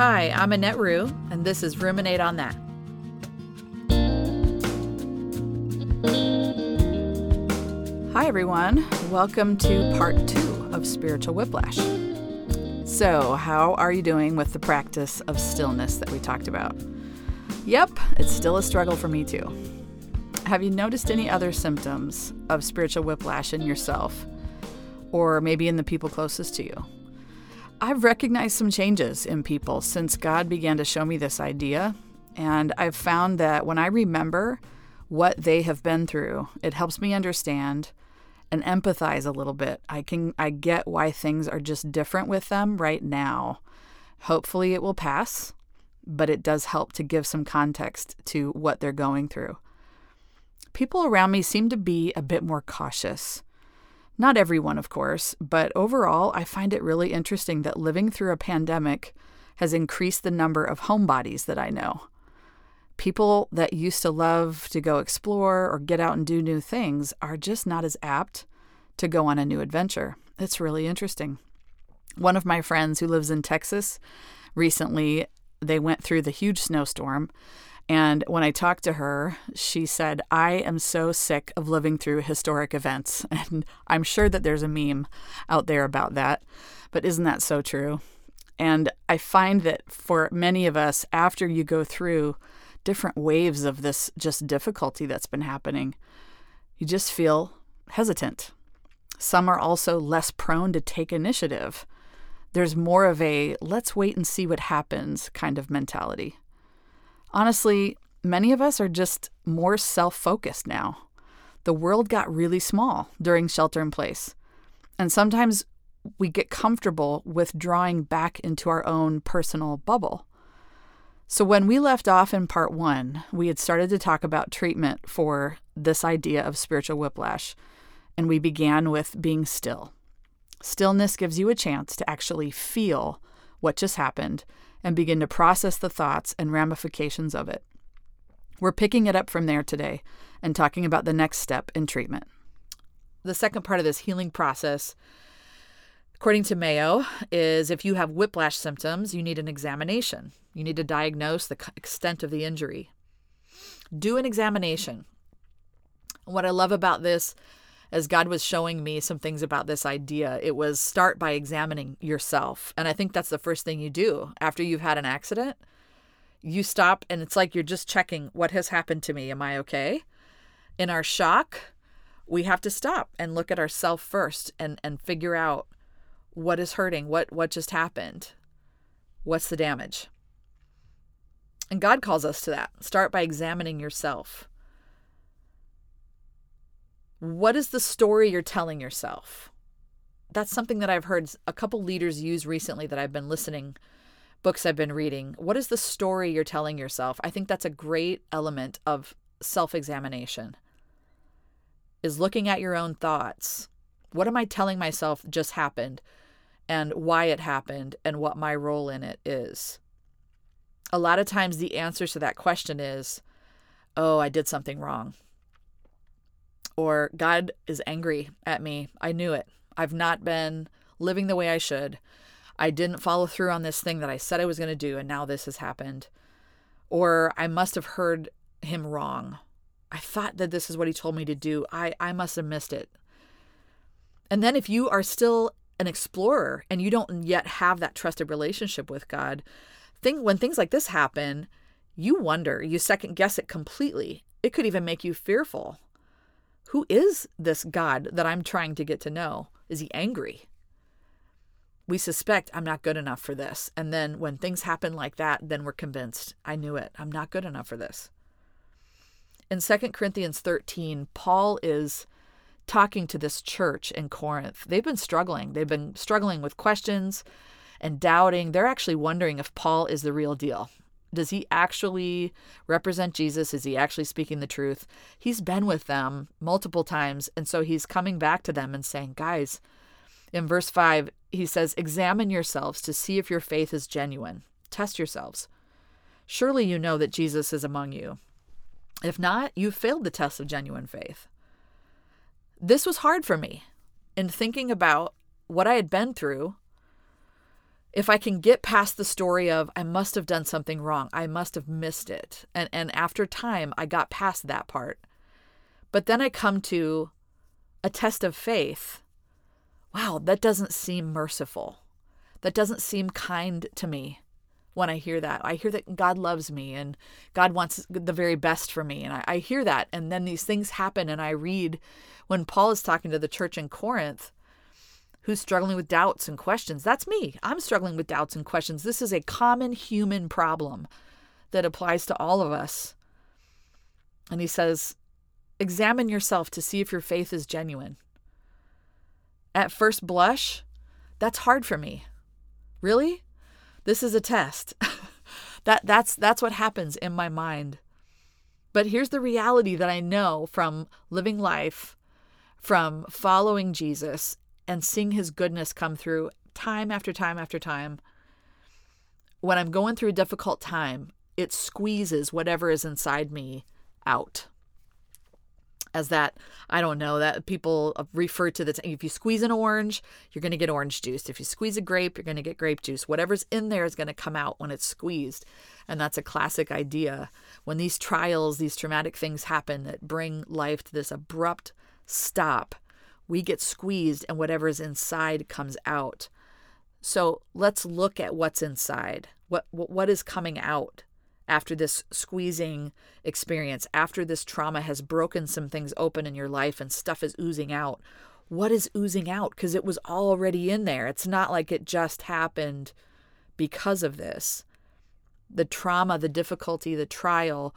Hi, 0.00 0.30
I'm 0.30 0.50
Annette 0.52 0.78
Rue, 0.78 1.14
and 1.30 1.44
this 1.44 1.62
is 1.62 1.76
Ruminate 1.76 2.20
on 2.20 2.36
That. 2.36 2.54
Hi, 8.14 8.26
everyone. 8.26 8.86
Welcome 9.10 9.58
to 9.58 9.94
part 9.98 10.26
two 10.26 10.70
of 10.72 10.86
Spiritual 10.86 11.34
Whiplash. 11.34 11.76
So, 12.86 13.34
how 13.34 13.74
are 13.74 13.92
you 13.92 14.00
doing 14.00 14.36
with 14.36 14.54
the 14.54 14.58
practice 14.58 15.20
of 15.20 15.38
stillness 15.38 15.98
that 15.98 16.10
we 16.10 16.18
talked 16.18 16.48
about? 16.48 16.74
Yep, 17.66 17.90
it's 18.16 18.32
still 18.32 18.56
a 18.56 18.62
struggle 18.62 18.96
for 18.96 19.08
me 19.08 19.22
too. 19.22 19.54
Have 20.46 20.62
you 20.62 20.70
noticed 20.70 21.10
any 21.10 21.28
other 21.28 21.52
symptoms 21.52 22.32
of 22.48 22.64
spiritual 22.64 23.04
whiplash 23.04 23.52
in 23.52 23.60
yourself, 23.60 24.24
or 25.12 25.42
maybe 25.42 25.68
in 25.68 25.76
the 25.76 25.84
people 25.84 26.08
closest 26.08 26.54
to 26.54 26.64
you? 26.64 26.99
I've 27.82 28.04
recognized 28.04 28.56
some 28.56 28.70
changes 28.70 29.24
in 29.24 29.42
people 29.42 29.80
since 29.80 30.16
God 30.16 30.48
began 30.48 30.76
to 30.76 30.84
show 30.84 31.04
me 31.04 31.16
this 31.16 31.40
idea, 31.40 31.94
and 32.36 32.74
I've 32.76 32.94
found 32.94 33.38
that 33.38 33.64
when 33.64 33.78
I 33.78 33.86
remember 33.86 34.60
what 35.08 35.38
they 35.38 35.62
have 35.62 35.82
been 35.82 36.06
through, 36.06 36.48
it 36.62 36.74
helps 36.74 37.00
me 37.00 37.14
understand 37.14 37.92
and 38.52 38.62
empathize 38.64 39.24
a 39.24 39.30
little 39.30 39.54
bit. 39.54 39.80
I 39.88 40.02
can 40.02 40.34
I 40.38 40.50
get 40.50 40.86
why 40.86 41.10
things 41.10 41.48
are 41.48 41.60
just 41.60 41.90
different 41.90 42.28
with 42.28 42.48
them 42.50 42.76
right 42.76 43.02
now. 43.02 43.60
Hopefully 44.22 44.74
it 44.74 44.82
will 44.82 44.94
pass, 44.94 45.54
but 46.06 46.28
it 46.28 46.42
does 46.42 46.66
help 46.66 46.92
to 46.94 47.02
give 47.02 47.26
some 47.26 47.44
context 47.44 48.14
to 48.26 48.50
what 48.50 48.80
they're 48.80 48.92
going 48.92 49.28
through. 49.28 49.56
People 50.72 51.04
around 51.04 51.30
me 51.30 51.40
seem 51.42 51.68
to 51.70 51.76
be 51.76 52.12
a 52.14 52.22
bit 52.22 52.42
more 52.42 52.60
cautious. 52.60 53.42
Not 54.20 54.36
everyone, 54.36 54.76
of 54.76 54.90
course, 54.90 55.34
but 55.40 55.72
overall, 55.74 56.30
I 56.34 56.44
find 56.44 56.74
it 56.74 56.82
really 56.82 57.10
interesting 57.10 57.62
that 57.62 57.80
living 57.80 58.10
through 58.10 58.32
a 58.32 58.36
pandemic 58.36 59.14
has 59.56 59.72
increased 59.72 60.24
the 60.24 60.30
number 60.30 60.62
of 60.62 60.80
homebodies 60.80 61.46
that 61.46 61.58
I 61.58 61.70
know. 61.70 62.02
People 62.98 63.48
that 63.50 63.72
used 63.72 64.02
to 64.02 64.10
love 64.10 64.68
to 64.72 64.80
go 64.82 64.98
explore 64.98 65.70
or 65.70 65.78
get 65.78 66.00
out 66.00 66.18
and 66.18 66.26
do 66.26 66.42
new 66.42 66.60
things 66.60 67.14
are 67.22 67.38
just 67.38 67.66
not 67.66 67.82
as 67.82 67.96
apt 68.02 68.44
to 68.98 69.08
go 69.08 69.24
on 69.24 69.38
a 69.38 69.46
new 69.46 69.62
adventure. 69.62 70.18
It's 70.38 70.60
really 70.60 70.86
interesting. 70.86 71.38
One 72.18 72.36
of 72.36 72.44
my 72.44 72.60
friends 72.60 73.00
who 73.00 73.06
lives 73.06 73.30
in 73.30 73.40
Texas 73.40 73.98
recently, 74.54 75.28
they 75.60 75.78
went 75.78 76.04
through 76.04 76.20
the 76.20 76.30
huge 76.30 76.58
snowstorm. 76.58 77.30
And 77.90 78.22
when 78.28 78.44
I 78.44 78.52
talked 78.52 78.84
to 78.84 78.92
her, 78.92 79.36
she 79.52 79.84
said, 79.84 80.22
I 80.30 80.52
am 80.52 80.78
so 80.78 81.10
sick 81.10 81.52
of 81.56 81.68
living 81.68 81.98
through 81.98 82.20
historic 82.20 82.72
events. 82.72 83.26
And 83.32 83.64
I'm 83.88 84.04
sure 84.04 84.28
that 84.28 84.44
there's 84.44 84.62
a 84.62 84.68
meme 84.68 85.08
out 85.48 85.66
there 85.66 85.82
about 85.82 86.14
that. 86.14 86.44
But 86.92 87.04
isn't 87.04 87.24
that 87.24 87.42
so 87.42 87.62
true? 87.62 88.00
And 88.60 88.92
I 89.08 89.18
find 89.18 89.62
that 89.62 89.82
for 89.88 90.28
many 90.30 90.68
of 90.68 90.76
us, 90.76 91.04
after 91.12 91.48
you 91.48 91.64
go 91.64 91.82
through 91.82 92.36
different 92.84 93.16
waves 93.16 93.64
of 93.64 93.82
this 93.82 94.08
just 94.16 94.46
difficulty 94.46 95.04
that's 95.04 95.26
been 95.26 95.40
happening, 95.40 95.96
you 96.78 96.86
just 96.86 97.12
feel 97.12 97.54
hesitant. 97.88 98.52
Some 99.18 99.48
are 99.48 99.58
also 99.58 99.98
less 99.98 100.30
prone 100.30 100.72
to 100.74 100.80
take 100.80 101.12
initiative. 101.12 101.86
There's 102.52 102.76
more 102.76 103.06
of 103.06 103.20
a 103.20 103.56
let's 103.60 103.96
wait 103.96 104.14
and 104.14 104.24
see 104.24 104.46
what 104.46 104.60
happens 104.60 105.28
kind 105.30 105.58
of 105.58 105.70
mentality. 105.70 106.36
Honestly, 107.32 107.96
many 108.22 108.52
of 108.52 108.60
us 108.60 108.80
are 108.80 108.88
just 108.88 109.30
more 109.44 109.76
self 109.76 110.14
focused 110.14 110.66
now. 110.66 111.08
The 111.64 111.74
world 111.74 112.08
got 112.08 112.32
really 112.32 112.58
small 112.58 113.10
during 113.20 113.46
shelter 113.48 113.80
in 113.80 113.90
place. 113.90 114.34
And 114.98 115.12
sometimes 115.12 115.64
we 116.18 116.28
get 116.28 116.50
comfortable 116.50 117.22
withdrawing 117.24 118.02
back 118.02 118.40
into 118.40 118.68
our 118.70 118.86
own 118.86 119.20
personal 119.20 119.76
bubble. 119.78 120.26
So, 121.28 121.44
when 121.44 121.66
we 121.66 121.78
left 121.78 122.08
off 122.08 122.34
in 122.34 122.48
part 122.48 122.72
one, 122.72 123.22
we 123.30 123.46
had 123.46 123.58
started 123.58 123.88
to 123.90 123.98
talk 123.98 124.24
about 124.24 124.50
treatment 124.50 125.08
for 125.08 125.58
this 125.76 126.04
idea 126.04 126.42
of 126.42 126.58
spiritual 126.58 126.98
whiplash, 126.98 127.54
and 128.16 128.28
we 128.28 128.40
began 128.40 128.90
with 128.90 129.20
being 129.20 129.44
still. 129.44 129.92
Stillness 130.60 131.16
gives 131.16 131.38
you 131.38 131.48
a 131.48 131.54
chance 131.54 131.94
to 131.96 132.10
actually 132.10 132.50
feel 132.50 133.22
what 133.60 133.76
just 133.76 133.96
happened 133.96 134.44
and 134.82 134.96
begin 134.96 135.20
to 135.20 135.26
process 135.26 135.76
the 135.76 135.90
thoughts 135.90 136.34
and 136.38 136.52
ramifications 136.52 137.34
of 137.34 137.48
it. 137.48 137.62
We're 138.60 138.72
picking 138.72 139.06
it 139.06 139.16
up 139.16 139.30
from 139.30 139.46
there 139.46 139.62
today 139.62 140.02
and 140.42 140.54
talking 140.54 140.84
about 140.84 141.04
the 141.04 141.12
next 141.12 141.38
step 141.38 141.70
in 141.74 141.86
treatment. 141.86 142.24
The 143.22 143.34
second 143.34 143.62
part 143.62 143.80
of 143.80 143.84
this 143.84 143.98
healing 143.98 144.30
process 144.30 144.94
according 146.20 146.42
to 146.42 146.54
Mayo, 146.54 147.06
is 147.32 147.70
if 147.70 147.82
you 147.82 147.94
have 147.94 148.10
whiplash 148.10 148.54
symptoms, 148.54 149.14
you 149.14 149.22
need 149.22 149.38
an 149.38 149.48
examination. 149.48 150.32
You 150.52 150.62
need 150.62 150.76
to 150.76 150.84
diagnose 150.84 151.46
the 151.46 151.56
extent 151.78 152.22
of 152.22 152.30
the 152.30 152.44
injury. 152.44 152.90
Do 153.98 154.18
an 154.18 154.26
examination. 154.26 155.06
What 156.26 156.44
I 156.44 156.50
love 156.50 156.72
about 156.72 157.02
this, 157.02 157.34
as 157.92 158.06
God 158.06 158.28
was 158.28 158.44
showing 158.44 158.84
me 158.84 159.00
some 159.00 159.18
things 159.18 159.42
about 159.42 159.66
this 159.66 159.84
idea, 159.84 160.38
it 160.42 160.54
was 160.54 160.80
start 160.80 161.18
by 161.18 161.32
examining 161.32 161.96
yourself. 162.00 162.72
And 162.76 162.86
I 162.86 162.92
think 162.92 163.12
that's 163.12 163.30
the 163.30 163.38
first 163.38 163.64
thing 163.64 163.80
you 163.80 163.90
do 163.90 164.32
after 164.40 164.62
you've 164.62 164.80
had 164.80 164.98
an 164.98 165.04
accident. 165.04 165.56
You 166.42 166.62
stop 166.62 167.04
and 167.10 167.20
it's 167.20 167.36
like 167.36 167.54
you're 167.54 167.64
just 167.64 167.88
checking 167.88 168.30
what 168.32 168.52
has 168.52 168.68
happened 168.68 169.02
to 169.04 169.12
me. 169.12 169.30
Am 169.30 169.42
I 169.42 169.58
okay? 169.58 170.02
In 170.78 170.88
our 170.88 171.02
shock, 171.02 171.60
we 172.26 172.44
have 172.44 172.60
to 172.60 172.70
stop 172.70 173.10
and 173.18 173.34
look 173.34 173.50
at 173.50 173.58
ourselves 173.58 174.02
first 174.02 174.52
and, 174.58 174.80
and 174.84 175.00
figure 175.00 175.34
out 175.34 175.66
what 176.34 176.60
is 176.60 176.74
hurting 176.74 177.08
what 177.08 177.30
what 177.32 177.50
just 177.50 177.70
happened 177.70 178.32
what's 179.24 179.48
the 179.48 179.56
damage 179.56 180.08
and 181.70 181.80
god 181.80 182.00
calls 182.00 182.24
us 182.24 182.40
to 182.40 182.50
that 182.50 182.70
start 182.80 183.10
by 183.10 183.20
examining 183.20 183.80
yourself 183.80 184.48
what 187.20 187.56
is 187.56 187.68
the 187.68 187.80
story 187.80 188.30
you're 188.30 188.42
telling 188.42 188.80
yourself 188.80 189.50
that's 190.32 190.50
something 190.50 190.78
that 190.78 190.90
i've 190.90 191.04
heard 191.04 191.30
a 191.46 191.52
couple 191.52 191.82
leaders 191.82 192.22
use 192.22 192.46
recently 192.46 192.86
that 192.86 192.98
i've 192.98 193.12
been 193.12 193.28
listening 193.28 193.76
books 194.42 194.66
i've 194.66 194.76
been 194.76 194.92
reading 194.92 195.34
what 195.38 195.56
is 195.56 195.68
the 195.68 195.76
story 195.76 196.32
you're 196.32 196.44
telling 196.44 196.78
yourself 196.78 197.20
i 197.22 197.30
think 197.30 197.46
that's 197.46 197.64
a 197.64 197.70
great 197.70 198.22
element 198.32 198.80
of 198.86 199.14
self-examination 199.40 200.56
is 202.02 202.20
looking 202.20 202.48
at 202.48 202.60
your 202.60 202.74
own 202.74 202.94
thoughts 202.94 203.68
what 204.12 204.26
am 204.26 204.36
i 204.36 204.44
telling 204.44 204.78
myself 204.78 205.24
just 205.28 205.52
happened 205.52 206.00
and 206.70 206.92
why 206.94 207.24
it 207.24 207.40
happened 207.40 207.96
and 208.04 208.20
what 208.20 208.36
my 208.36 208.54
role 208.54 208.88
in 208.88 209.02
it 209.02 209.18
is. 209.26 209.80
A 210.92 211.00
lot 211.00 211.18
of 211.18 211.26
times, 211.26 211.56
the 211.56 211.76
answer 211.76 212.06
to 212.06 212.20
that 212.20 212.36
question 212.36 212.78
is, 212.78 213.22
oh, 213.96 214.20
I 214.20 214.28
did 214.28 214.46
something 214.46 214.78
wrong. 214.78 215.14
Or 216.80 217.10
God 217.14 217.52
is 217.66 217.82
angry 217.86 218.30
at 218.46 218.62
me. 218.62 218.88
I 219.02 219.12
knew 219.12 219.34
it. 219.34 219.46
I've 219.76 219.92
not 219.92 220.24
been 220.24 220.66
living 220.98 221.26
the 221.26 221.36
way 221.36 221.50
I 221.50 221.58
should. 221.58 221.98
I 222.58 222.70
didn't 222.70 223.02
follow 223.02 223.26
through 223.26 223.50
on 223.50 223.62
this 223.62 223.82
thing 223.82 224.00
that 224.00 224.08
I 224.08 224.16
said 224.16 224.40
I 224.40 224.46
was 224.46 224.56
going 224.56 224.70
to 224.70 224.74
do, 224.74 224.96
and 224.96 225.06
now 225.06 225.26
this 225.26 225.44
has 225.44 225.58
happened. 225.58 226.08
Or 226.88 227.34
I 227.36 227.48
must 227.48 227.74
have 227.74 227.84
heard 227.84 228.30
him 228.62 228.86
wrong. 228.86 229.36
I 229.92 229.98
thought 229.98 230.38
that 230.38 230.50
this 230.50 230.70
is 230.70 230.78
what 230.78 230.88
he 230.88 230.94
told 230.94 231.16
me 231.16 231.26
to 231.26 231.34
do. 231.34 231.66
I, 231.70 231.92
I 232.00 232.14
must 232.14 232.36
have 232.36 232.46
missed 232.46 232.72
it. 232.72 232.88
And 234.30 234.42
then 234.42 234.56
if 234.56 234.70
you 234.70 234.88
are 234.88 235.02
still 235.02 235.50
an 235.78 235.86
explorer 235.86 236.64
and 236.70 236.80
you 236.80 236.90
don't 236.90 237.24
yet 237.24 237.46
have 237.46 237.78
that 237.80 237.94
trusted 237.94 238.30
relationship 238.30 238.90
with 238.90 239.06
God, 239.06 239.42
thing 240.00 240.22
when 240.22 240.38
things 240.38 240.56
like 240.56 240.70
this 240.70 240.86
happen, 240.86 241.46
you 241.94 242.18
wonder, 242.18 242.62
you 242.62 242.78
second 242.78 243.16
guess 243.16 243.38
it 243.38 243.48
completely. 243.48 244.24
It 244.42 244.54
could 244.54 244.64
even 244.64 244.82
make 244.86 245.04
you 245.04 245.12
fearful. 245.12 245.78
Who 246.70 246.86
is 246.88 247.28
this 247.36 247.64
God 247.64 248.08
that 248.12 248.26
I'm 248.26 248.44
trying 248.44 248.76
to 248.76 248.84
get 248.84 249.00
to 249.00 249.10
know? 249.10 249.48
Is 249.68 249.80
he 249.80 249.92
angry? 249.92 250.42
We 251.88 251.98
suspect 251.98 252.48
I'm 252.54 252.62
not 252.62 252.82
good 252.82 252.96
enough 252.96 253.20
for 253.20 253.34
this. 253.34 253.72
And 253.76 253.92
then 253.92 254.20
when 254.20 254.38
things 254.38 254.62
happen 254.62 254.94
like 254.94 255.16
that, 255.16 255.40
then 255.42 255.64
we're 255.64 255.72
convinced, 255.72 256.36
I 256.44 256.54
knew 256.54 256.76
it. 256.76 256.92
I'm 256.96 257.10
not 257.10 257.30
good 257.30 257.44
enough 257.44 257.66
for 257.66 257.76
this. 257.76 258.10
In 259.50 259.58
2 259.58 259.78
Corinthians 259.88 260.38
13, 260.38 261.08
Paul 261.12 261.58
is 261.60 262.06
talking 262.68 263.08
to 263.08 263.18
this 263.18 263.42
church 263.42 263.90
in 263.90 264.08
Corinth. 264.08 264.64
They've 264.68 264.84
been 264.84 264.96
struggling. 264.96 265.54
They've 265.54 265.66
been 265.66 265.96
struggling 265.96 266.40
with 266.40 266.56
questions 266.56 267.24
and 267.80 267.98
doubting. 267.98 268.52
They're 268.52 268.68
actually 268.68 268.94
wondering 268.94 269.40
if 269.40 269.52
Paul 269.56 269.86
is 269.86 270.02
the 270.02 270.12
real 270.12 270.36
deal. 270.36 270.70
Does 271.12 271.30
he 271.30 271.46
actually 271.50 272.32
represent 272.66 273.14
Jesus? 273.14 273.52
Is 273.52 273.64
he 273.64 273.76
actually 273.76 274.04
speaking 274.04 274.40
the 274.40 274.46
truth? 274.46 274.86
He's 275.18 275.40
been 275.40 275.66
with 275.66 275.86
them 275.86 276.28
multiple 276.40 276.84
times. 276.84 277.28
And 277.36 277.48
so 277.48 277.62
he's 277.62 277.86
coming 277.86 278.18
back 278.18 278.42
to 278.44 278.52
them 278.52 278.74
and 278.74 278.84
saying, 278.84 279.14
guys, 279.16 279.60
in 280.32 280.46
verse 280.46 280.70
5, 280.70 281.10
he 281.32 281.46
says, 281.46 281.74
Examine 281.76 282.30
yourselves 282.30 282.80
to 282.82 282.92
see 282.92 283.18
if 283.18 283.30
your 283.30 283.40
faith 283.40 283.74
is 283.74 283.86
genuine. 283.86 284.44
Test 284.70 284.98
yourselves. 284.98 285.48
Surely 286.26 286.64
you 286.64 286.78
know 286.78 286.96
that 286.96 287.10
Jesus 287.10 287.52
is 287.52 287.64
among 287.64 287.90
you. 287.92 288.18
If 289.02 289.18
not, 289.18 289.50
you've 289.56 289.74
failed 289.74 290.04
the 290.04 290.10
test 290.10 290.38
of 290.38 290.46
genuine 290.46 290.86
faith. 290.86 291.26
This 292.60 292.86
was 292.86 292.98
hard 292.98 293.24
for 293.24 293.36
me 293.36 293.64
in 294.16 294.28
thinking 294.28 294.70
about 294.70 295.14
what 295.46 295.66
I 295.66 295.74
had 295.74 295.90
been 295.90 296.14
through 296.14 296.54
if 297.92 298.08
I 298.08 298.18
can 298.18 298.40
get 298.40 298.62
past 298.62 298.96
the 298.96 299.04
story 299.04 299.50
of 299.50 299.70
I 299.74 299.82
must 299.82 300.14
have 300.14 300.26
done 300.26 300.44
something 300.44 300.80
wrong, 300.80 301.08
I 301.12 301.26
must 301.26 301.54
have 301.54 301.68
missed 301.68 302.10
it. 302.10 302.44
And 302.54 302.68
and 302.72 302.94
after 302.94 303.26
time 303.26 303.74
I 303.76 303.86
got 303.86 304.10
past 304.10 304.46
that 304.46 304.68
part. 304.68 304.98
But 305.92 306.06
then 306.06 306.20
I 306.20 306.28
come 306.28 306.60
to 306.62 307.10
a 307.82 307.90
test 307.90 308.22
of 308.22 308.36
faith. 308.36 309.02
Wow, 309.94 310.20
that 310.22 310.40
doesn't 310.40 310.72
seem 310.72 311.12
merciful. 311.12 311.80
That 312.42 312.54
doesn't 312.54 312.80
seem 312.80 313.10
kind 313.10 313.66
to 313.74 313.86
me 313.86 314.20
when 314.74 314.88
I 314.88 314.96
hear 314.96 315.20
that. 315.20 315.40
I 315.44 315.54
hear 315.54 315.70
that 315.72 315.96
God 315.96 316.16
loves 316.16 316.50
me 316.50 316.74
and 316.74 316.96
God 317.34 317.52
wants 317.52 317.84
the 317.90 318.12
very 318.12 318.36
best 318.36 318.70
for 318.70 318.84
me. 318.84 319.02
And 319.02 319.12
I, 319.12 319.24
I 319.26 319.38
hear 319.38 319.64
that. 319.64 319.88
And 319.92 320.12
then 320.12 320.24
these 320.24 320.44
things 320.44 320.70
happen, 320.70 321.08
and 321.08 321.20
I 321.20 321.30
read 321.30 321.80
when 322.28 322.44
Paul 322.44 322.70
is 322.70 322.82
talking 322.82 323.10
to 323.10 323.18
the 323.18 323.28
church 323.28 323.58
in 323.58 323.68
Corinth 323.68 324.30
who's 325.22 325.40
struggling 325.40 325.76
with 325.76 325.88
doubts 325.88 326.28
and 326.28 326.38
questions. 326.38 326.82
That's 326.82 327.06
me. 327.06 327.38
I'm 327.42 327.60
struggling 327.60 327.96
with 327.96 328.06
doubts 328.06 328.34
and 328.34 328.44
questions. 328.44 328.82
This 328.82 329.02
is 329.02 329.12
a 329.12 329.20
common 329.20 329.72
human 329.72 330.28
problem 330.28 330.88
that 331.50 331.64
applies 331.64 332.06
to 332.06 332.18
all 332.18 332.40
of 332.40 332.52
us. 332.52 332.94
And 334.30 334.40
he 334.40 334.46
says, 334.46 334.96
examine 335.58 336.08
yourself 336.08 336.50
to 336.50 336.62
see 336.62 336.80
if 336.80 336.92
your 336.92 337.00
faith 337.00 337.32
is 337.32 337.46
genuine. 337.46 337.96
At 339.54 339.72
first 339.72 340.06
blush, 340.06 340.64
that's 341.18 341.38
hard 341.38 341.66
for 341.66 341.76
me. 341.76 342.04
Really? 342.80 343.24
This 343.84 344.02
is 344.02 344.14
a 344.14 344.20
test. 344.20 344.74
that 345.64 345.82
that's 345.84 346.14
that's 346.14 346.40
what 346.40 346.52
happens 346.52 346.96
in 346.96 347.12
my 347.12 347.28
mind. 347.28 347.78
But 348.72 348.86
here's 348.86 349.08
the 349.08 349.20
reality 349.20 349.74
that 349.74 349.90
I 349.90 350.00
know 350.00 350.46
from 350.50 350.86
living 351.10 351.38
life, 351.38 351.96
from 352.56 353.04
following 353.10 353.72
Jesus 353.72 354.36
and 354.70 354.84
seeing 354.84 355.10
his 355.10 355.32
goodness 355.32 355.72
come 355.72 355.96
through 355.96 356.30
time 356.54 356.92
after 356.92 357.12
time 357.12 357.38
after 357.38 357.58
time. 357.58 357.98
When 359.40 359.58
I'm 359.58 359.72
going 359.72 359.96
through 359.96 360.10
a 360.10 360.12
difficult 360.12 360.60
time, 360.60 361.10
it 361.36 361.52
squeezes 361.52 362.32
whatever 362.32 362.70
is 362.70 362.84
inside 362.84 363.32
me 363.32 363.64
out. 364.06 364.46
As 365.92 366.06
that, 366.10 366.36
I 366.68 366.80
don't 366.80 366.98
know, 366.98 367.18
that 367.18 367.46
people 367.46 367.96
refer 368.14 368.52
to 368.52 368.64
the, 368.64 368.78
if 368.84 369.02
you 369.02 369.08
squeeze 369.08 369.42
an 369.42 369.50
orange, 369.50 370.04
you're 370.30 370.40
going 370.40 370.52
to 370.52 370.56
get 370.56 370.70
orange 370.70 371.02
juice. 371.02 371.28
If 371.28 371.40
you 371.40 371.44
squeeze 371.44 371.76
a 371.76 371.80
grape, 371.80 372.16
you're 372.16 372.22
going 372.22 372.36
to 372.36 372.42
get 372.42 372.56
grape 372.56 372.80
juice. 372.80 373.08
Whatever's 373.08 373.46
in 373.50 373.70
there 373.70 373.84
is 373.84 373.96
going 373.96 374.06
to 374.06 374.14
come 374.14 374.36
out 374.36 374.60
when 374.60 374.70
it's 374.70 374.86
squeezed. 374.86 375.44
And 375.88 376.00
that's 376.00 376.16
a 376.16 376.22
classic 376.22 376.70
idea. 376.70 377.28
When 377.64 377.76
these 377.76 377.98
trials, 377.98 378.58
these 378.58 378.76
traumatic 378.76 379.16
things 379.16 379.44
happen 379.44 379.82
that 379.82 380.06
bring 380.06 380.44
life 380.46 380.84
to 380.84 380.92
this 380.92 381.10
abrupt 381.10 381.72
stop, 382.06 382.76
we 383.30 383.42
get 383.42 383.60
squeezed 383.60 384.26
and 384.28 384.36
whatever's 384.36 384.80
inside 384.80 385.48
comes 385.48 385.76
out. 385.86 386.28
So 387.00 387.40
let's 387.54 387.86
look 387.86 388.18
at 388.18 388.34
what's 388.34 388.60
inside. 388.60 389.28
What 389.48 389.66
what 389.70 390.10
is 390.10 390.22
coming 390.22 390.58
out 390.58 391.04
after 391.48 391.74
this 391.74 392.04
squeezing 392.10 392.92
experience, 393.24 393.86
after 393.94 394.24
this 394.24 394.44
trauma 394.44 394.80
has 394.80 395.00
broken 395.00 395.46
some 395.46 395.68
things 395.68 395.94
open 395.96 396.26
in 396.26 396.34
your 396.34 396.48
life 396.48 396.80
and 396.80 396.92
stuff 396.92 397.22
is 397.22 397.36
oozing 397.40 397.72
out. 397.72 398.00
What 398.48 398.72
is 398.72 398.90
oozing 398.96 399.30
out? 399.30 399.52
Because 399.54 399.76
it 399.76 399.84
was 399.84 399.98
already 400.08 400.70
in 400.70 400.84
there. 400.84 401.06
It's 401.06 401.26
not 401.26 401.52
like 401.52 401.70
it 401.70 401.84
just 401.84 402.22
happened 402.22 402.92
because 403.56 404.02
of 404.02 404.16
this. 404.16 404.64
The 405.48 405.64
trauma, 405.64 406.18
the 406.18 406.28
difficulty, 406.28 406.96
the 406.96 407.06
trial 407.06 407.74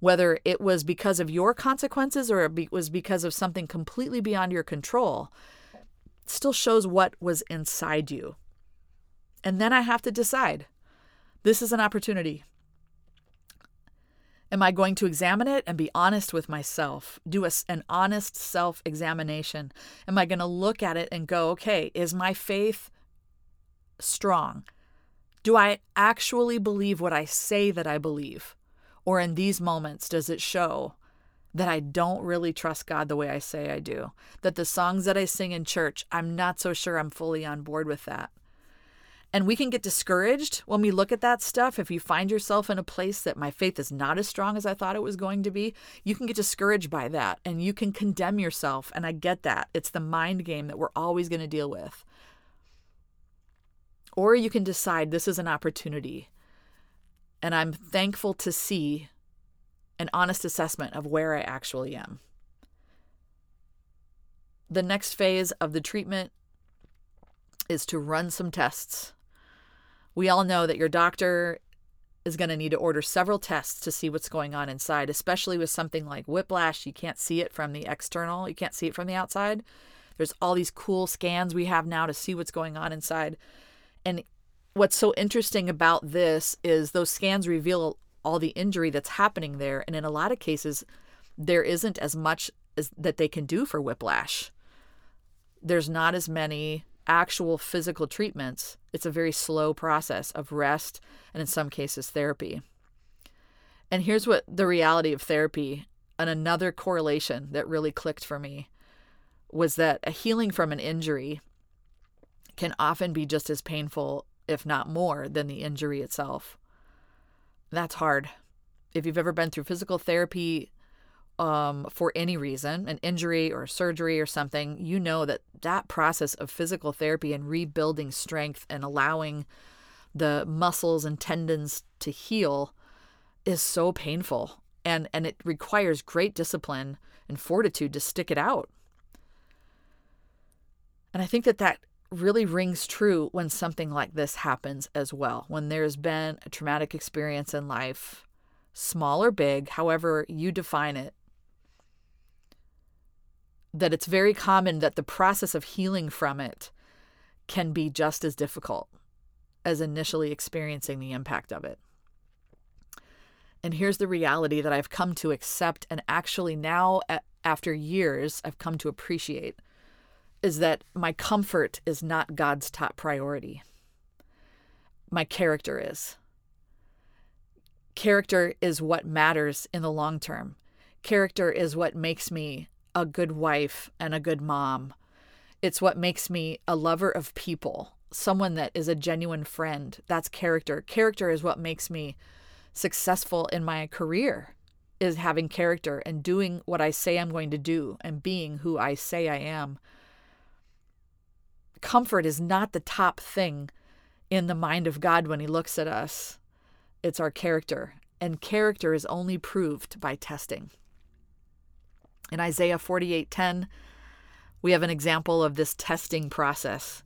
whether 0.00 0.38
it 0.44 0.60
was 0.60 0.82
because 0.82 1.20
of 1.20 1.30
your 1.30 1.54
consequences 1.54 2.30
or 2.30 2.42
it 2.42 2.72
was 2.72 2.90
because 2.90 3.22
of 3.22 3.34
something 3.34 3.66
completely 3.66 4.20
beyond 4.20 4.50
your 4.50 4.62
control, 4.62 5.30
still 6.26 6.52
shows 6.52 6.86
what 6.86 7.14
was 7.20 7.42
inside 7.42 8.10
you. 8.10 8.36
And 9.44 9.60
then 9.60 9.72
I 9.72 9.82
have 9.82 10.02
to 10.02 10.10
decide 10.10 10.66
this 11.42 11.62
is 11.62 11.72
an 11.72 11.80
opportunity. 11.80 12.44
Am 14.52 14.62
I 14.62 14.72
going 14.72 14.94
to 14.96 15.06
examine 15.06 15.46
it 15.46 15.62
and 15.66 15.78
be 15.78 15.90
honest 15.94 16.32
with 16.32 16.48
myself? 16.48 17.20
Do 17.28 17.44
a, 17.44 17.50
an 17.68 17.84
honest 17.88 18.36
self 18.36 18.82
examination? 18.84 19.70
Am 20.08 20.18
I 20.18 20.26
going 20.26 20.40
to 20.40 20.46
look 20.46 20.82
at 20.82 20.96
it 20.96 21.08
and 21.12 21.28
go, 21.28 21.50
okay, 21.50 21.92
is 21.94 22.12
my 22.12 22.34
faith 22.34 22.90
strong? 24.00 24.64
Do 25.42 25.56
I 25.56 25.78
actually 25.94 26.58
believe 26.58 27.00
what 27.00 27.12
I 27.12 27.24
say 27.24 27.70
that 27.70 27.86
I 27.86 27.98
believe? 27.98 28.56
Or 29.04 29.20
in 29.20 29.34
these 29.34 29.60
moments, 29.60 30.08
does 30.08 30.28
it 30.28 30.40
show 30.40 30.94
that 31.54 31.68
I 31.68 31.80
don't 31.80 32.22
really 32.22 32.52
trust 32.52 32.86
God 32.86 33.08
the 33.08 33.16
way 33.16 33.28
I 33.28 33.38
say 33.38 33.70
I 33.70 33.80
do? 33.80 34.12
That 34.42 34.54
the 34.54 34.64
songs 34.64 35.04
that 35.04 35.16
I 35.16 35.24
sing 35.24 35.52
in 35.52 35.64
church, 35.64 36.06
I'm 36.12 36.36
not 36.36 36.60
so 36.60 36.72
sure 36.72 36.98
I'm 36.98 37.10
fully 37.10 37.44
on 37.44 37.62
board 37.62 37.86
with 37.86 38.04
that. 38.04 38.30
And 39.32 39.46
we 39.46 39.54
can 39.54 39.70
get 39.70 39.82
discouraged 39.82 40.58
when 40.60 40.80
we 40.80 40.90
look 40.90 41.12
at 41.12 41.20
that 41.20 41.40
stuff. 41.40 41.78
If 41.78 41.90
you 41.90 42.00
find 42.00 42.30
yourself 42.30 42.68
in 42.68 42.78
a 42.78 42.82
place 42.82 43.22
that 43.22 43.36
my 43.36 43.50
faith 43.52 43.78
is 43.78 43.92
not 43.92 44.18
as 44.18 44.28
strong 44.28 44.56
as 44.56 44.66
I 44.66 44.74
thought 44.74 44.96
it 44.96 45.02
was 45.02 45.14
going 45.14 45.44
to 45.44 45.52
be, 45.52 45.72
you 46.02 46.16
can 46.16 46.26
get 46.26 46.34
discouraged 46.34 46.90
by 46.90 47.06
that 47.08 47.38
and 47.44 47.62
you 47.62 47.72
can 47.72 47.92
condemn 47.92 48.40
yourself. 48.40 48.90
And 48.92 49.06
I 49.06 49.12
get 49.12 49.42
that. 49.44 49.68
It's 49.72 49.90
the 49.90 50.00
mind 50.00 50.44
game 50.44 50.66
that 50.66 50.78
we're 50.78 50.88
always 50.96 51.28
going 51.28 51.40
to 51.40 51.46
deal 51.46 51.70
with. 51.70 52.04
Or 54.16 54.34
you 54.34 54.50
can 54.50 54.64
decide 54.64 55.10
this 55.10 55.28
is 55.28 55.38
an 55.38 55.46
opportunity 55.46 56.28
and 57.42 57.54
I'm 57.54 57.72
thankful 57.72 58.34
to 58.34 58.52
see 58.52 59.08
an 59.98 60.10
honest 60.12 60.44
assessment 60.44 60.94
of 60.94 61.06
where 61.06 61.34
I 61.34 61.40
actually 61.40 61.94
am. 61.94 62.20
The 64.70 64.82
next 64.82 65.14
phase 65.14 65.50
of 65.52 65.72
the 65.72 65.80
treatment 65.80 66.32
is 67.68 67.84
to 67.86 67.98
run 67.98 68.30
some 68.30 68.50
tests. 68.50 69.12
We 70.14 70.28
all 70.28 70.44
know 70.44 70.66
that 70.66 70.76
your 70.76 70.88
doctor 70.88 71.58
is 72.24 72.36
going 72.36 72.50
to 72.50 72.56
need 72.56 72.70
to 72.70 72.76
order 72.76 73.00
several 73.00 73.38
tests 73.38 73.80
to 73.80 73.92
see 73.92 74.10
what's 74.10 74.28
going 74.28 74.54
on 74.54 74.68
inside, 74.68 75.08
especially 75.08 75.56
with 75.56 75.70
something 75.70 76.06
like 76.06 76.26
whiplash. 76.26 76.86
You 76.86 76.92
can't 76.92 77.18
see 77.18 77.40
it 77.40 77.52
from 77.52 77.72
the 77.72 77.86
external, 77.86 78.48
you 78.48 78.54
can't 78.54 78.74
see 78.74 78.86
it 78.86 78.94
from 78.94 79.06
the 79.06 79.14
outside. 79.14 79.62
There's 80.16 80.34
all 80.42 80.54
these 80.54 80.70
cool 80.70 81.06
scans 81.06 81.54
we 81.54 81.64
have 81.64 81.86
now 81.86 82.04
to 82.06 82.12
see 82.12 82.34
what's 82.34 82.50
going 82.50 82.76
on 82.76 82.92
inside. 82.92 83.38
And 84.04 84.22
what's 84.74 84.96
so 84.96 85.12
interesting 85.16 85.68
about 85.68 86.10
this 86.10 86.56
is 86.62 86.92
those 86.92 87.10
scans 87.10 87.48
reveal 87.48 87.98
all 88.24 88.38
the 88.38 88.48
injury 88.48 88.90
that's 88.90 89.10
happening 89.10 89.58
there. 89.58 89.84
And 89.86 89.96
in 89.96 90.04
a 90.04 90.10
lot 90.10 90.32
of 90.32 90.38
cases 90.38 90.84
there 91.38 91.62
isn't 91.62 91.98
as 91.98 92.14
much 92.14 92.50
as 92.76 92.90
that 92.96 93.16
they 93.16 93.28
can 93.28 93.46
do 93.46 93.64
for 93.64 93.80
whiplash. 93.80 94.50
There's 95.62 95.88
not 95.88 96.14
as 96.14 96.28
many 96.28 96.84
actual 97.06 97.58
physical 97.58 98.06
treatments. 98.06 98.76
It's 98.92 99.06
a 99.06 99.10
very 99.10 99.32
slow 99.32 99.72
process 99.72 100.30
of 100.32 100.52
rest 100.52 101.00
and 101.32 101.40
in 101.40 101.46
some 101.46 101.70
cases 101.70 102.10
therapy. 102.10 102.62
And 103.90 104.02
here's 104.02 104.26
what 104.26 104.44
the 104.46 104.66
reality 104.66 105.12
of 105.12 105.22
therapy 105.22 105.88
and 106.18 106.28
another 106.28 106.70
correlation 106.70 107.48
that 107.52 107.66
really 107.66 107.90
clicked 107.90 108.24
for 108.24 108.38
me 108.38 108.68
was 109.50 109.76
that 109.76 109.98
a 110.04 110.10
healing 110.10 110.50
from 110.50 110.70
an 110.70 110.78
injury 110.78 111.40
can 112.56 112.74
often 112.78 113.12
be 113.12 113.26
just 113.26 113.50
as 113.50 113.62
painful 113.62 114.26
if 114.50 114.66
not 114.66 114.88
more, 114.88 115.28
than 115.28 115.46
the 115.46 115.62
injury 115.62 116.02
itself. 116.02 116.58
That's 117.70 117.96
hard. 117.96 118.28
If 118.92 119.06
you've 119.06 119.18
ever 119.18 119.32
been 119.32 119.50
through 119.50 119.64
physical 119.64 119.98
therapy 119.98 120.72
um, 121.38 121.86
for 121.90 122.12
any 122.14 122.36
reason, 122.36 122.88
an 122.88 122.98
injury 122.98 123.52
or 123.52 123.66
surgery 123.66 124.20
or 124.20 124.26
something, 124.26 124.76
you 124.78 124.98
know 124.98 125.24
that 125.24 125.40
that 125.62 125.88
process 125.88 126.34
of 126.34 126.50
physical 126.50 126.92
therapy 126.92 127.32
and 127.32 127.48
rebuilding 127.48 128.10
strength 128.10 128.66
and 128.68 128.84
allowing 128.84 129.46
the 130.14 130.44
muscles 130.46 131.04
and 131.04 131.20
tendons 131.20 131.84
to 132.00 132.10
heal 132.10 132.74
is 133.46 133.62
so 133.62 133.92
painful 133.92 134.60
and 134.84 135.08
and 135.12 135.26
it 135.26 135.36
requires 135.44 136.02
great 136.02 136.34
discipline 136.34 136.96
and 137.28 137.40
fortitude 137.40 137.92
to 137.92 138.00
stick 138.00 138.30
it 138.30 138.38
out. 138.38 138.68
And 141.12 141.22
I 141.22 141.26
think 141.26 141.44
that 141.44 141.58
that 141.58 141.78
really 142.10 142.44
rings 142.44 142.86
true 142.86 143.28
when 143.32 143.48
something 143.48 143.90
like 143.90 144.14
this 144.14 144.36
happens 144.36 144.88
as 144.94 145.12
well. 145.12 145.44
When 145.48 145.68
there's 145.68 145.96
been 145.96 146.38
a 146.44 146.48
traumatic 146.48 146.94
experience 146.94 147.54
in 147.54 147.68
life, 147.68 148.26
small 148.72 149.22
or 149.22 149.30
big, 149.30 149.70
however 149.70 150.26
you 150.28 150.50
define 150.50 150.96
it, 150.96 151.14
that 153.72 153.94
it's 153.94 154.06
very 154.06 154.34
common 154.34 154.80
that 154.80 154.96
the 154.96 155.02
process 155.02 155.54
of 155.54 155.62
healing 155.62 156.08
from 156.10 156.40
it 156.40 156.70
can 157.46 157.72
be 157.72 157.88
just 157.88 158.24
as 158.24 158.34
difficult 158.34 158.88
as 159.64 159.80
initially 159.80 160.32
experiencing 160.32 160.98
the 160.98 161.12
impact 161.12 161.52
of 161.52 161.64
it. 161.64 161.78
And 163.62 163.74
here's 163.74 163.98
the 163.98 164.08
reality 164.08 164.60
that 164.60 164.72
I've 164.72 164.90
come 164.90 165.14
to 165.16 165.30
accept 165.30 165.86
and 165.90 166.02
actually 166.08 166.56
now, 166.56 167.02
after 167.44 167.72
years, 167.74 168.40
I've 168.44 168.58
come 168.58 168.78
to 168.78 168.88
appreciate 168.88 169.56
is 170.42 170.58
that 170.58 170.84
my 170.94 171.12
comfort 171.12 171.80
is 171.84 172.02
not 172.02 172.36
God's 172.36 172.70
top 172.70 172.96
priority. 172.96 173.62
My 175.10 175.24
character 175.24 175.78
is. 175.78 176.16
Character 177.94 178.54
is 178.60 178.80
what 178.80 179.04
matters 179.04 179.68
in 179.74 179.82
the 179.82 179.92
long 179.92 180.18
term. 180.20 180.56
Character 181.02 181.50
is 181.50 181.76
what 181.76 181.94
makes 181.94 182.30
me 182.30 182.68
a 182.94 183.04
good 183.04 183.32
wife 183.32 183.90
and 183.98 184.14
a 184.14 184.20
good 184.20 184.40
mom. 184.40 184.94
It's 185.62 185.82
what 185.82 185.98
makes 185.98 186.30
me 186.30 186.58
a 186.66 186.76
lover 186.76 187.10
of 187.10 187.34
people 187.34 187.92
someone 188.12 188.54
that 188.54 188.72
is 188.74 188.88
a 188.88 188.94
genuine 188.94 189.44
friend. 189.44 189.98
That's 190.06 190.28
character. 190.28 190.82
Character 190.82 191.30
is 191.30 191.42
what 191.42 191.58
makes 191.58 191.90
me 191.90 192.16
successful 192.72 193.46
in 193.46 193.64
my 193.64 193.86
career 193.86 194.54
is 194.98 195.16
having 195.16 195.48
character 195.48 196.02
and 196.04 196.22
doing 196.22 196.60
what 196.66 196.80
I 196.80 196.90
say 196.90 197.18
I'm 197.18 197.30
going 197.30 197.50
to 197.50 197.58
do 197.58 197.96
and 198.02 198.22
being 198.22 198.58
who 198.58 198.78
I 198.78 198.94
say 198.94 199.28
I 199.28 199.36
am. 199.36 199.78
Comfort 201.80 202.26
is 202.26 202.40
not 202.40 202.72
the 202.72 202.80
top 202.80 203.20
thing 203.20 203.70
in 204.28 204.46
the 204.46 204.54
mind 204.54 204.86
of 204.86 205.00
God 205.00 205.26
when 205.26 205.40
He 205.40 205.46
looks 205.46 205.78
at 205.78 205.88
us, 205.88 206.38
it's 207.02 207.20
our 207.20 207.30
character. 207.30 207.94
And 208.20 208.40
character 208.40 208.92
is 208.92 209.06
only 209.06 209.38
proved 209.38 209.98
by 209.98 210.14
testing. 210.14 210.70
In 212.30 212.38
Isaiah 212.38 212.78
48:10, 212.78 213.66
we 214.62 214.72
have 214.72 214.82
an 214.82 214.90
example 214.90 215.42
of 215.42 215.56
this 215.56 215.74
testing 215.74 216.28
process. 216.28 217.02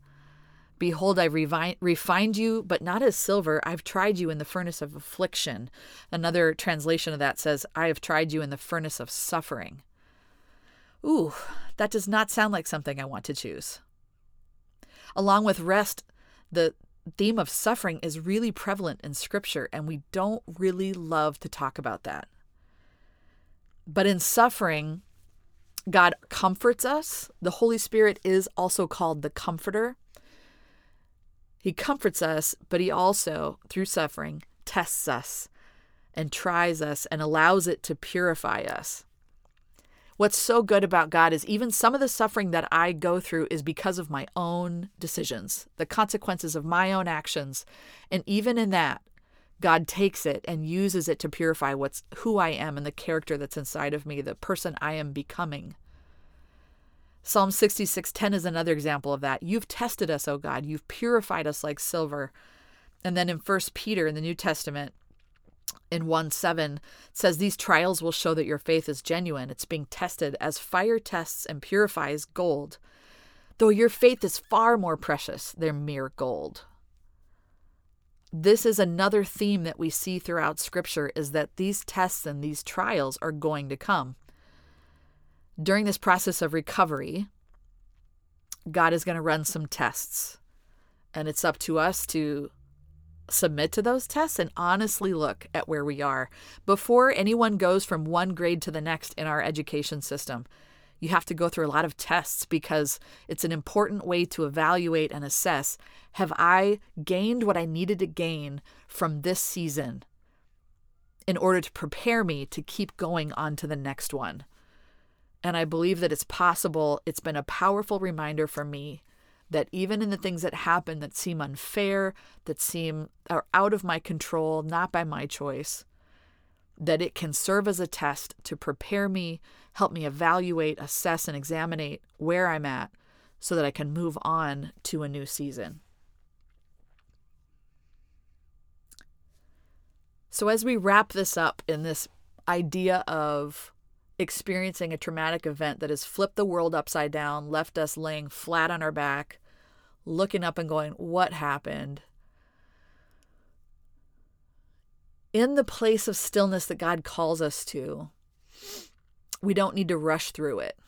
Behold, 0.77 1.21
I've 1.21 1.35
refined 1.35 2.37
you, 2.37 2.65
but 2.67 2.83
not 2.83 3.01
as 3.01 3.15
silver. 3.15 3.61
I've 3.65 3.85
tried 3.85 4.19
you 4.19 4.29
in 4.29 4.39
the 4.39 4.45
furnace 4.45 4.83
of 4.83 4.97
affliction. 4.97 5.71
Another 6.11 6.53
translation 6.53 7.13
of 7.13 7.21
that 7.21 7.39
says, 7.39 7.65
I 7.77 7.87
have 7.87 8.01
tried 8.01 8.33
you 8.33 8.43
in 8.43 8.51
the 8.51 8.57
furnace 8.57 8.99
of 8.99 9.09
suffering. 9.09 9.83
Ooh, 11.07 11.33
that 11.77 11.93
does 11.93 12.09
not 12.09 12.29
sound 12.29 12.53
like 12.53 12.67
something 12.67 13.01
I 13.01 13.05
want 13.05 13.25
to 13.27 13.35
choose. 13.35 13.79
Along 15.17 15.45
with 15.45 15.61
rest, 15.61 16.05
the 16.51 16.75
theme 17.17 17.39
of 17.39 17.49
suffering 17.49 17.99
is 18.03 18.21
really 18.21 18.51
prevalent 18.51 19.01
in 19.05 19.15
Scripture, 19.15 19.69
and 19.73 19.87
we 19.87 20.03
don't 20.13 20.43
really 20.59 20.93
love 20.93 21.39
to 21.41 21.49
talk 21.49 21.79
about 21.79 22.05
that. 22.05 22.27
But 23.87 24.07
in 24.07 24.19
suffering, 24.19 25.03
God 25.91 26.15
comforts 26.31 26.85
us. 26.85 27.31
The 27.43 27.53
Holy 27.53 27.79
Spirit 27.79 28.19
is 28.25 28.49
also 28.57 28.87
called 28.87 29.23
the 29.23 29.31
Comforter. 29.31 29.97
He 31.59 31.73
comforts 31.73 32.23
us, 32.23 32.55
but 32.69 32.81
He 32.81 32.91
also, 32.91 33.59
through 33.69 33.85
suffering, 33.85 34.43
tests 34.65 35.09
us 35.09 35.49
and 36.15 36.33
tries 36.33 36.81
us 36.81 37.07
and 37.07 37.21
allows 37.21 37.67
it 37.67 37.83
to 37.83 37.95
purify 37.95 38.61
us. 38.63 39.05
What's 40.17 40.39
so 40.39 40.63
good 40.63 40.85
about 40.85 41.11
God 41.11 41.33
is 41.33 41.45
even 41.47 41.73
some 41.73 41.93
of 41.93 42.01
the 42.01 42.09
suffering 42.09 42.53
that 42.53 42.69
I 42.71 42.93
go 42.93 43.19
through 43.19 43.49
is 43.51 43.63
because 43.63 43.99
of 43.99 44.11
my 44.11 44.27
own 44.37 44.91
decisions, 45.01 45.67
the 45.77 45.87
consequences 45.87 46.55
of 46.55 46.65
my 46.65 46.93
own 46.93 47.09
actions. 47.09 47.67
And 48.13 48.23
even 48.25 48.57
in 48.57 48.71
that, 48.71 49.03
God 49.61 49.89
takes 49.89 50.25
it 50.25 50.45
and 50.47 50.67
uses 50.67 51.09
it 51.09 51.19
to 51.21 51.29
purify 51.29 51.75
what's 51.75 52.05
who 52.19 52.39
I 52.39 52.51
am 52.51 52.77
and 52.77 52.87
the 52.87 52.93
character 52.93 53.37
that's 53.37 53.57
inside 53.57 53.93
of 53.93 54.07
me, 54.07 54.21
the 54.21 54.37
person 54.37 54.77
I 54.81 54.93
am 54.93 55.13
becoming. 55.13 55.75
Psalm 57.25 57.51
66:10 57.51 58.35
is 58.35 58.45
another 58.45 58.73
example 58.73 59.13
of 59.13 59.21
that. 59.23 59.43
You've 59.43 59.67
tested 59.67 60.11
us, 60.11 60.29
O 60.29 60.39
God. 60.39 60.65
You've 60.65 60.87
purified 60.87 61.47
us 61.47 61.65
like 61.65 61.81
silver. 61.81 62.31
And 63.03 63.17
then 63.17 63.29
in 63.29 63.39
1 63.39 63.61
Peter 63.75 64.07
in 64.07 64.15
the 64.15 64.21
New 64.21 64.35
Testament, 64.35 64.93
in 65.95 66.07
1 66.07 66.31
7, 66.31 66.81
says 67.13 67.39
these 67.39 67.57
trials 67.57 68.03
will 68.03 68.13
show 68.13 68.35
that 68.35 68.47
your 68.47 68.59
faith 68.59 68.89
is 68.89 69.01
genuine. 69.01 69.51
It's 69.51 69.65
being 69.65 69.87
tested 69.87 70.37
as 70.41 70.59
fire 70.59 70.99
tests 70.99 71.47
and 71.47 71.63
purifies 71.63 72.25
gold. 72.25 72.79
Though 73.59 73.69
your 73.69 73.89
faith 73.89 74.25
is 74.25 74.39
far 74.39 74.77
more 74.77 74.97
precious 74.97 75.53
than 75.53 75.85
mere 75.85 76.13
gold. 76.17 76.65
This 78.33 78.67
is 78.67 78.81
another 78.81 79.23
theme 79.23 79.63
that 79.63 79.79
we 79.79 79.91
see 79.91 80.19
throughout 80.19 80.59
Scripture 80.59 81.13
is 81.15 81.31
that 81.31 81.57
these 81.57 81.85
tests 81.85 82.27
and 82.27 82.43
these 82.43 82.65
trials 82.65 83.17
are 83.23 83.31
going 83.31 83.69
to 83.69 83.77
come 83.77 84.17
during 85.61 85.85
this 85.85 85.99
process 85.99 86.43
of 86.43 86.53
recovery, 86.53 87.27
God 88.71 88.93
is 88.93 89.05
going 89.05 89.17
to 89.17 89.23
run 89.23 89.45
some 89.45 89.67
tests. 89.67 90.39
And 91.13 91.29
it's 91.29 91.45
up 91.45 91.59
to 91.61 91.79
us 91.79 92.07
to 92.09 92.51
submit 93.31 93.73
to 93.73 93.83
those 93.83 94.07
tests 94.07 94.39
and 94.39 94.51
honestly 94.57 95.15
look 95.15 95.47
at 95.55 95.69
where 95.69 95.85
we 95.85 96.03
are 96.03 96.29
before 96.67 97.13
anyone 97.13 97.57
goes 97.57 97.85
from 97.85 98.05
one 98.05 98.35
grade 98.35 98.61
to 98.63 98.71
the 98.71 98.81
next 98.81 99.15
in 99.15 99.27
our 99.27 99.43
education 99.43 100.03
system. 100.03 100.45
You 101.01 101.09
have 101.11 101.25
to 101.27 101.35
go 101.35 101.49
through 101.49 101.67
a 101.67 101.69
lot 101.69 101.85
of 101.85 101.97
tests 101.97 102.45
because 102.45 102.99
it's 103.29 103.45
an 103.45 103.53
important 103.53 104.07
way 104.07 104.25
to 104.27 104.45
evaluate 104.45 105.13
and 105.13 105.25
assess 105.25 105.77
have 106.13 106.33
I 106.37 106.79
gained 107.05 107.43
what 107.43 107.57
I 107.57 107.65
needed 107.65 107.99
to 107.99 108.07
gain 108.07 108.63
from 108.87 109.23
this 109.23 109.41
season 109.41 110.05
in 111.27 111.37
order 111.37 111.61
to 111.61 111.73
prepare 111.73 112.23
me 112.23 112.47
to 112.47 112.63
keep 112.63 112.97
going 112.97 113.33
on 113.33 113.57
to 113.57 113.67
the 113.67 113.77
next 113.77 114.15
one? 114.15 114.45
And 115.43 115.57
I 115.57 115.65
believe 115.65 116.01
that 116.01 116.13
it's 116.13 116.25
possible. 116.25 117.01
It's 117.05 117.21
been 117.21 117.37
a 117.37 117.43
powerful 117.43 117.99
reminder 117.99 118.47
for 118.47 118.65
me 118.65 119.03
that 119.55 119.69
even 119.71 120.03
in 120.03 120.11
the 120.11 120.17
things 120.17 120.43
that 120.43 120.53
happen 120.53 120.99
that 120.99 121.17
seem 121.17 121.41
unfair, 121.41 122.13
that 122.47 122.61
seem 122.61 123.09
are 123.31 123.47
out 123.55 123.73
of 123.73 123.85
my 123.85 124.01
control, 124.01 124.65
not 124.65 124.91
by 124.91 125.05
my 125.05 125.27
choice, 125.27 125.85
that 126.77 127.01
it 127.01 127.15
can 127.15 127.33
serve 127.33 127.69
as 127.69 127.79
a 127.79 127.87
test 127.87 128.35
to 128.43 128.57
prepare 128.57 129.09
me, 129.09 129.41
help 129.75 129.93
me 129.93 130.05
evaluate, 130.05 130.77
assess, 130.81 131.29
and 131.29 131.37
examine 131.37 131.99
where 132.17 132.49
I'm 132.49 132.67
at 132.67 132.91
so 133.39 133.55
that 133.55 133.65
I 133.65 133.71
can 133.71 133.93
move 133.93 134.19
on 134.23 134.73
to 134.83 135.05
a 135.05 135.09
new 135.09 135.25
season. 135.25 135.79
So, 140.31 140.49
as 140.49 140.65
we 140.65 140.77
wrap 140.77 141.13
this 141.13 141.37
up 141.37 141.63
in 141.69 141.85
this 141.85 142.09
idea 142.49 143.05
of 143.07 143.73
experiencing 144.19 144.93
a 144.93 144.99
traumatic 144.99 145.47
event 145.47 145.79
that 145.79 145.91
has 145.91 146.05
flipped 146.05 146.35
the 146.35 146.45
world 146.45 146.75
upside 146.75 147.13
down, 147.13 147.53
left 147.53 147.79
us 147.79 147.97
laying 147.97 148.29
flat 148.29 148.73
on 148.73 148.83
our 148.83 148.91
back, 148.91 149.39
looking 150.05 150.45
up 150.45 150.59
and 150.59 150.69
going, 150.69 150.93
What 150.93 151.33
happened? 151.33 152.03
In 155.33 155.55
the 155.55 155.65
place 155.65 156.07
of 156.07 156.17
stillness 156.17 156.67
that 156.67 156.79
God 156.79 157.03
calls 157.03 157.43
us 157.43 157.65
to, 157.67 158.11
we 159.43 159.55
don't 159.55 159.75
need 159.75 159.89
to 159.89 159.99
rush 159.99 160.31
through 160.31 160.61
it. 160.61 160.79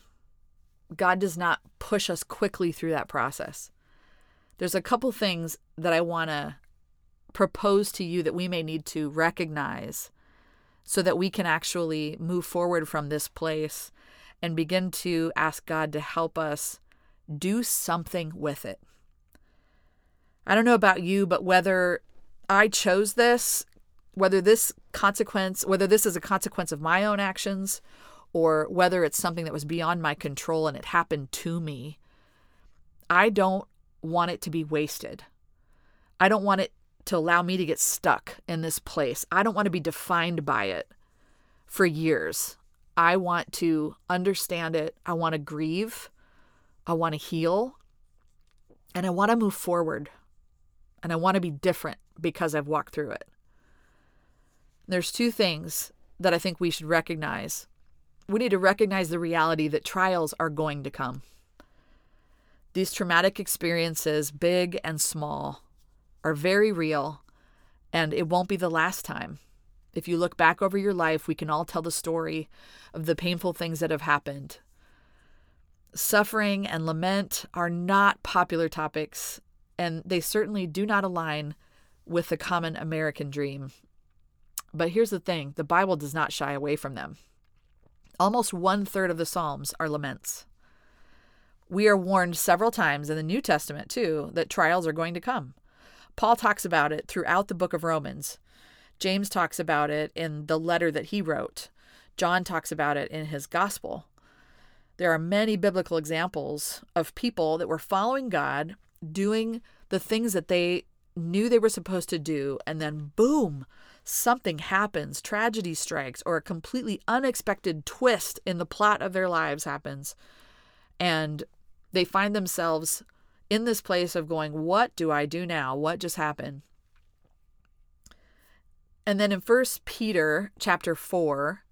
God 0.95 1.19
does 1.19 1.37
not 1.37 1.59
push 1.79 2.09
us 2.09 2.23
quickly 2.23 2.71
through 2.71 2.91
that 2.91 3.09
process. 3.09 3.71
There's 4.57 4.75
a 4.75 4.81
couple 4.81 5.11
things 5.11 5.57
that 5.77 5.93
I 5.93 6.01
want 6.01 6.29
to 6.29 6.55
propose 7.33 7.91
to 7.93 8.03
you 8.03 8.23
that 8.23 8.33
we 8.33 8.47
may 8.47 8.63
need 8.63 8.85
to 8.85 9.09
recognize 9.09 10.09
so 10.83 11.01
that 11.01 11.17
we 11.17 11.29
can 11.29 11.45
actually 11.45 12.15
move 12.19 12.45
forward 12.45 12.87
from 12.87 13.09
this 13.09 13.27
place 13.27 13.91
and 14.41 14.55
begin 14.55 14.89
to 14.91 15.31
ask 15.35 15.65
God 15.65 15.91
to 15.91 15.99
help 15.99 16.37
us 16.37 16.79
do 17.37 17.61
something 17.61 18.31
with 18.33 18.65
it. 18.65 18.79
I 20.47 20.55
don't 20.55 20.65
know 20.65 20.73
about 20.73 21.03
you, 21.03 21.27
but 21.27 21.43
whether 21.43 21.99
I 22.49 22.69
chose 22.69 23.13
this, 23.13 23.65
whether 24.13 24.39
this 24.39 24.71
consequence, 24.93 25.65
whether 25.65 25.85
this 25.85 26.05
is 26.05 26.15
a 26.15 26.21
consequence 26.21 26.71
of 26.71 26.79
my 26.79 27.03
own 27.03 27.19
actions, 27.19 27.81
or 28.31 28.65
whether 28.69 29.03
it's 29.03 29.17
something 29.17 29.43
that 29.43 29.53
was 29.53 29.65
beyond 29.65 30.01
my 30.01 30.13
control 30.13 30.67
and 30.67 30.77
it 30.77 30.85
happened 30.85 31.31
to 31.33 31.59
me, 31.59 31.99
I 33.09 33.29
don't 33.29 33.67
want 34.01 34.31
it 34.31 34.41
to 34.41 34.49
be 34.49 34.63
wasted. 34.63 35.23
I 36.19 36.29
don't 36.29 36.43
want 36.43 36.61
it 36.61 36.71
to 37.05 37.17
allow 37.17 37.41
me 37.41 37.57
to 37.57 37.65
get 37.65 37.79
stuck 37.79 38.37
in 38.47 38.61
this 38.61 38.79
place. 38.79 39.25
I 39.31 39.43
don't 39.43 39.53
want 39.53 39.65
to 39.65 39.71
be 39.71 39.79
defined 39.81 40.45
by 40.45 40.65
it 40.65 40.91
for 41.65 41.85
years. 41.85 42.57
I 42.95 43.17
want 43.17 43.51
to 43.53 43.95
understand 44.09 44.75
it. 44.75 44.95
I 45.05 45.13
want 45.13 45.33
to 45.33 45.39
grieve. 45.39 46.09
I 46.85 46.93
want 46.93 47.13
to 47.13 47.19
heal. 47.19 47.77
And 48.95 49.05
I 49.05 49.09
want 49.09 49.29
to 49.29 49.35
move 49.35 49.53
forward. 49.53 50.09
And 51.03 51.13
I 51.13 51.15
want 51.15 51.35
to 51.35 51.41
be 51.41 51.51
different 51.51 51.97
because 52.19 52.55
I've 52.55 52.67
walked 52.67 52.93
through 52.93 53.11
it. 53.11 53.27
There's 54.87 55.11
two 55.11 55.31
things 55.31 55.91
that 56.19 56.33
I 56.33 56.39
think 56.39 56.59
we 56.59 56.71
should 56.71 56.87
recognize. 56.87 57.67
We 58.27 58.39
need 58.39 58.51
to 58.51 58.57
recognize 58.57 59.09
the 59.09 59.19
reality 59.19 59.67
that 59.67 59.85
trials 59.85 60.33
are 60.39 60.49
going 60.49 60.83
to 60.83 60.89
come. 60.89 61.21
These 62.73 62.93
traumatic 62.93 63.39
experiences, 63.39 64.31
big 64.31 64.79
and 64.83 64.99
small, 65.01 65.63
are 66.23 66.33
very 66.33 66.71
real, 66.71 67.21
and 67.93 68.13
it 68.13 68.27
won't 68.27 68.49
be 68.49 68.55
the 68.55 68.69
last 68.69 69.05
time. 69.05 69.39
If 69.93 70.07
you 70.07 70.17
look 70.17 70.37
back 70.37 70.61
over 70.61 70.77
your 70.77 70.93
life, 70.93 71.27
we 71.27 71.35
can 71.35 71.49
all 71.49 71.65
tell 71.65 71.81
the 71.81 71.91
story 71.91 72.49
of 72.93 73.05
the 73.05 73.15
painful 73.15 73.53
things 73.53 73.79
that 73.79 73.91
have 73.91 74.01
happened. 74.01 74.59
Suffering 75.95 76.67
and 76.67 76.85
lament 76.85 77.45
are 77.53 77.69
not 77.69 78.21
popular 78.21 78.69
topics, 78.69 79.41
and 79.77 80.01
they 80.05 80.19
certainly 80.19 80.67
do 80.67 80.85
not 80.85 81.03
align 81.03 81.55
with 82.05 82.29
the 82.29 82.37
common 82.37 82.75
American 82.75 83.29
dream. 83.29 83.71
But 84.73 84.89
here's 84.89 85.09
the 85.09 85.19
thing 85.19 85.53
the 85.55 85.63
Bible 85.63 85.95
does 85.95 86.13
not 86.13 86.33
shy 86.33 86.53
away 86.53 86.75
from 86.75 86.95
them. 86.95 87.17
Almost 88.19 88.53
one 88.53 88.85
third 88.85 89.11
of 89.11 89.17
the 89.17 89.25
Psalms 89.25 89.73
are 89.79 89.89
laments. 89.89 90.45
We 91.69 91.87
are 91.87 91.97
warned 91.97 92.37
several 92.37 92.71
times 92.71 93.09
in 93.09 93.17
the 93.17 93.23
New 93.23 93.41
Testament, 93.41 93.89
too, 93.89 94.31
that 94.33 94.49
trials 94.49 94.87
are 94.87 94.93
going 94.93 95.13
to 95.13 95.19
come. 95.19 95.53
Paul 96.15 96.35
talks 96.35 96.65
about 96.65 96.91
it 96.91 97.07
throughout 97.07 97.47
the 97.47 97.55
book 97.55 97.73
of 97.73 97.83
Romans. 97.83 98.39
James 98.99 99.29
talks 99.29 99.59
about 99.59 99.89
it 99.89 100.11
in 100.15 100.47
the 100.47 100.59
letter 100.59 100.91
that 100.91 101.05
he 101.05 101.21
wrote. 101.21 101.69
John 102.15 102.43
talks 102.43 102.71
about 102.71 102.97
it 102.97 103.11
in 103.11 103.27
his 103.27 103.45
gospel. 103.45 104.05
There 104.97 105.11
are 105.11 105.19
many 105.19 105.55
biblical 105.55 105.97
examples 105.97 106.83
of 106.95 107.13
people 107.13 107.59
that 107.59 107.67
were 107.67 107.77
following 107.77 108.29
God, 108.29 108.75
doing 109.11 109.61
the 109.89 109.99
things 109.99 110.33
that 110.33 110.47
they 110.47 110.83
knew 111.15 111.49
they 111.49 111.59
were 111.59 111.69
supposed 111.69 112.09
to 112.09 112.19
do, 112.19 112.59
and 112.67 112.79
then 112.79 113.11
boom, 113.15 113.65
something 114.03 114.59
happens, 114.59 115.21
tragedy 115.21 115.73
strikes, 115.73 116.23
or 116.25 116.37
a 116.37 116.41
completely 116.41 117.01
unexpected 117.07 117.85
twist 117.85 118.39
in 118.45 118.57
the 118.57 118.65
plot 118.65 119.01
of 119.01 119.13
their 119.13 119.27
lives 119.27 119.63
happens. 119.63 120.15
And 120.99 121.43
they 121.91 122.05
find 122.05 122.35
themselves 122.35 123.03
in 123.49 123.65
this 123.65 123.81
place 123.81 124.15
of 124.15 124.27
going, 124.27 124.63
What 124.63 124.95
do 124.95 125.11
I 125.11 125.25
do 125.25 125.45
now? 125.45 125.75
What 125.75 125.99
just 125.99 126.15
happened? 126.15 126.61
And 129.05 129.19
then 129.19 129.31
in 129.31 129.41
First 129.41 129.85
Peter 129.85 130.51
chapter 130.59 130.93
4, 130.93 131.63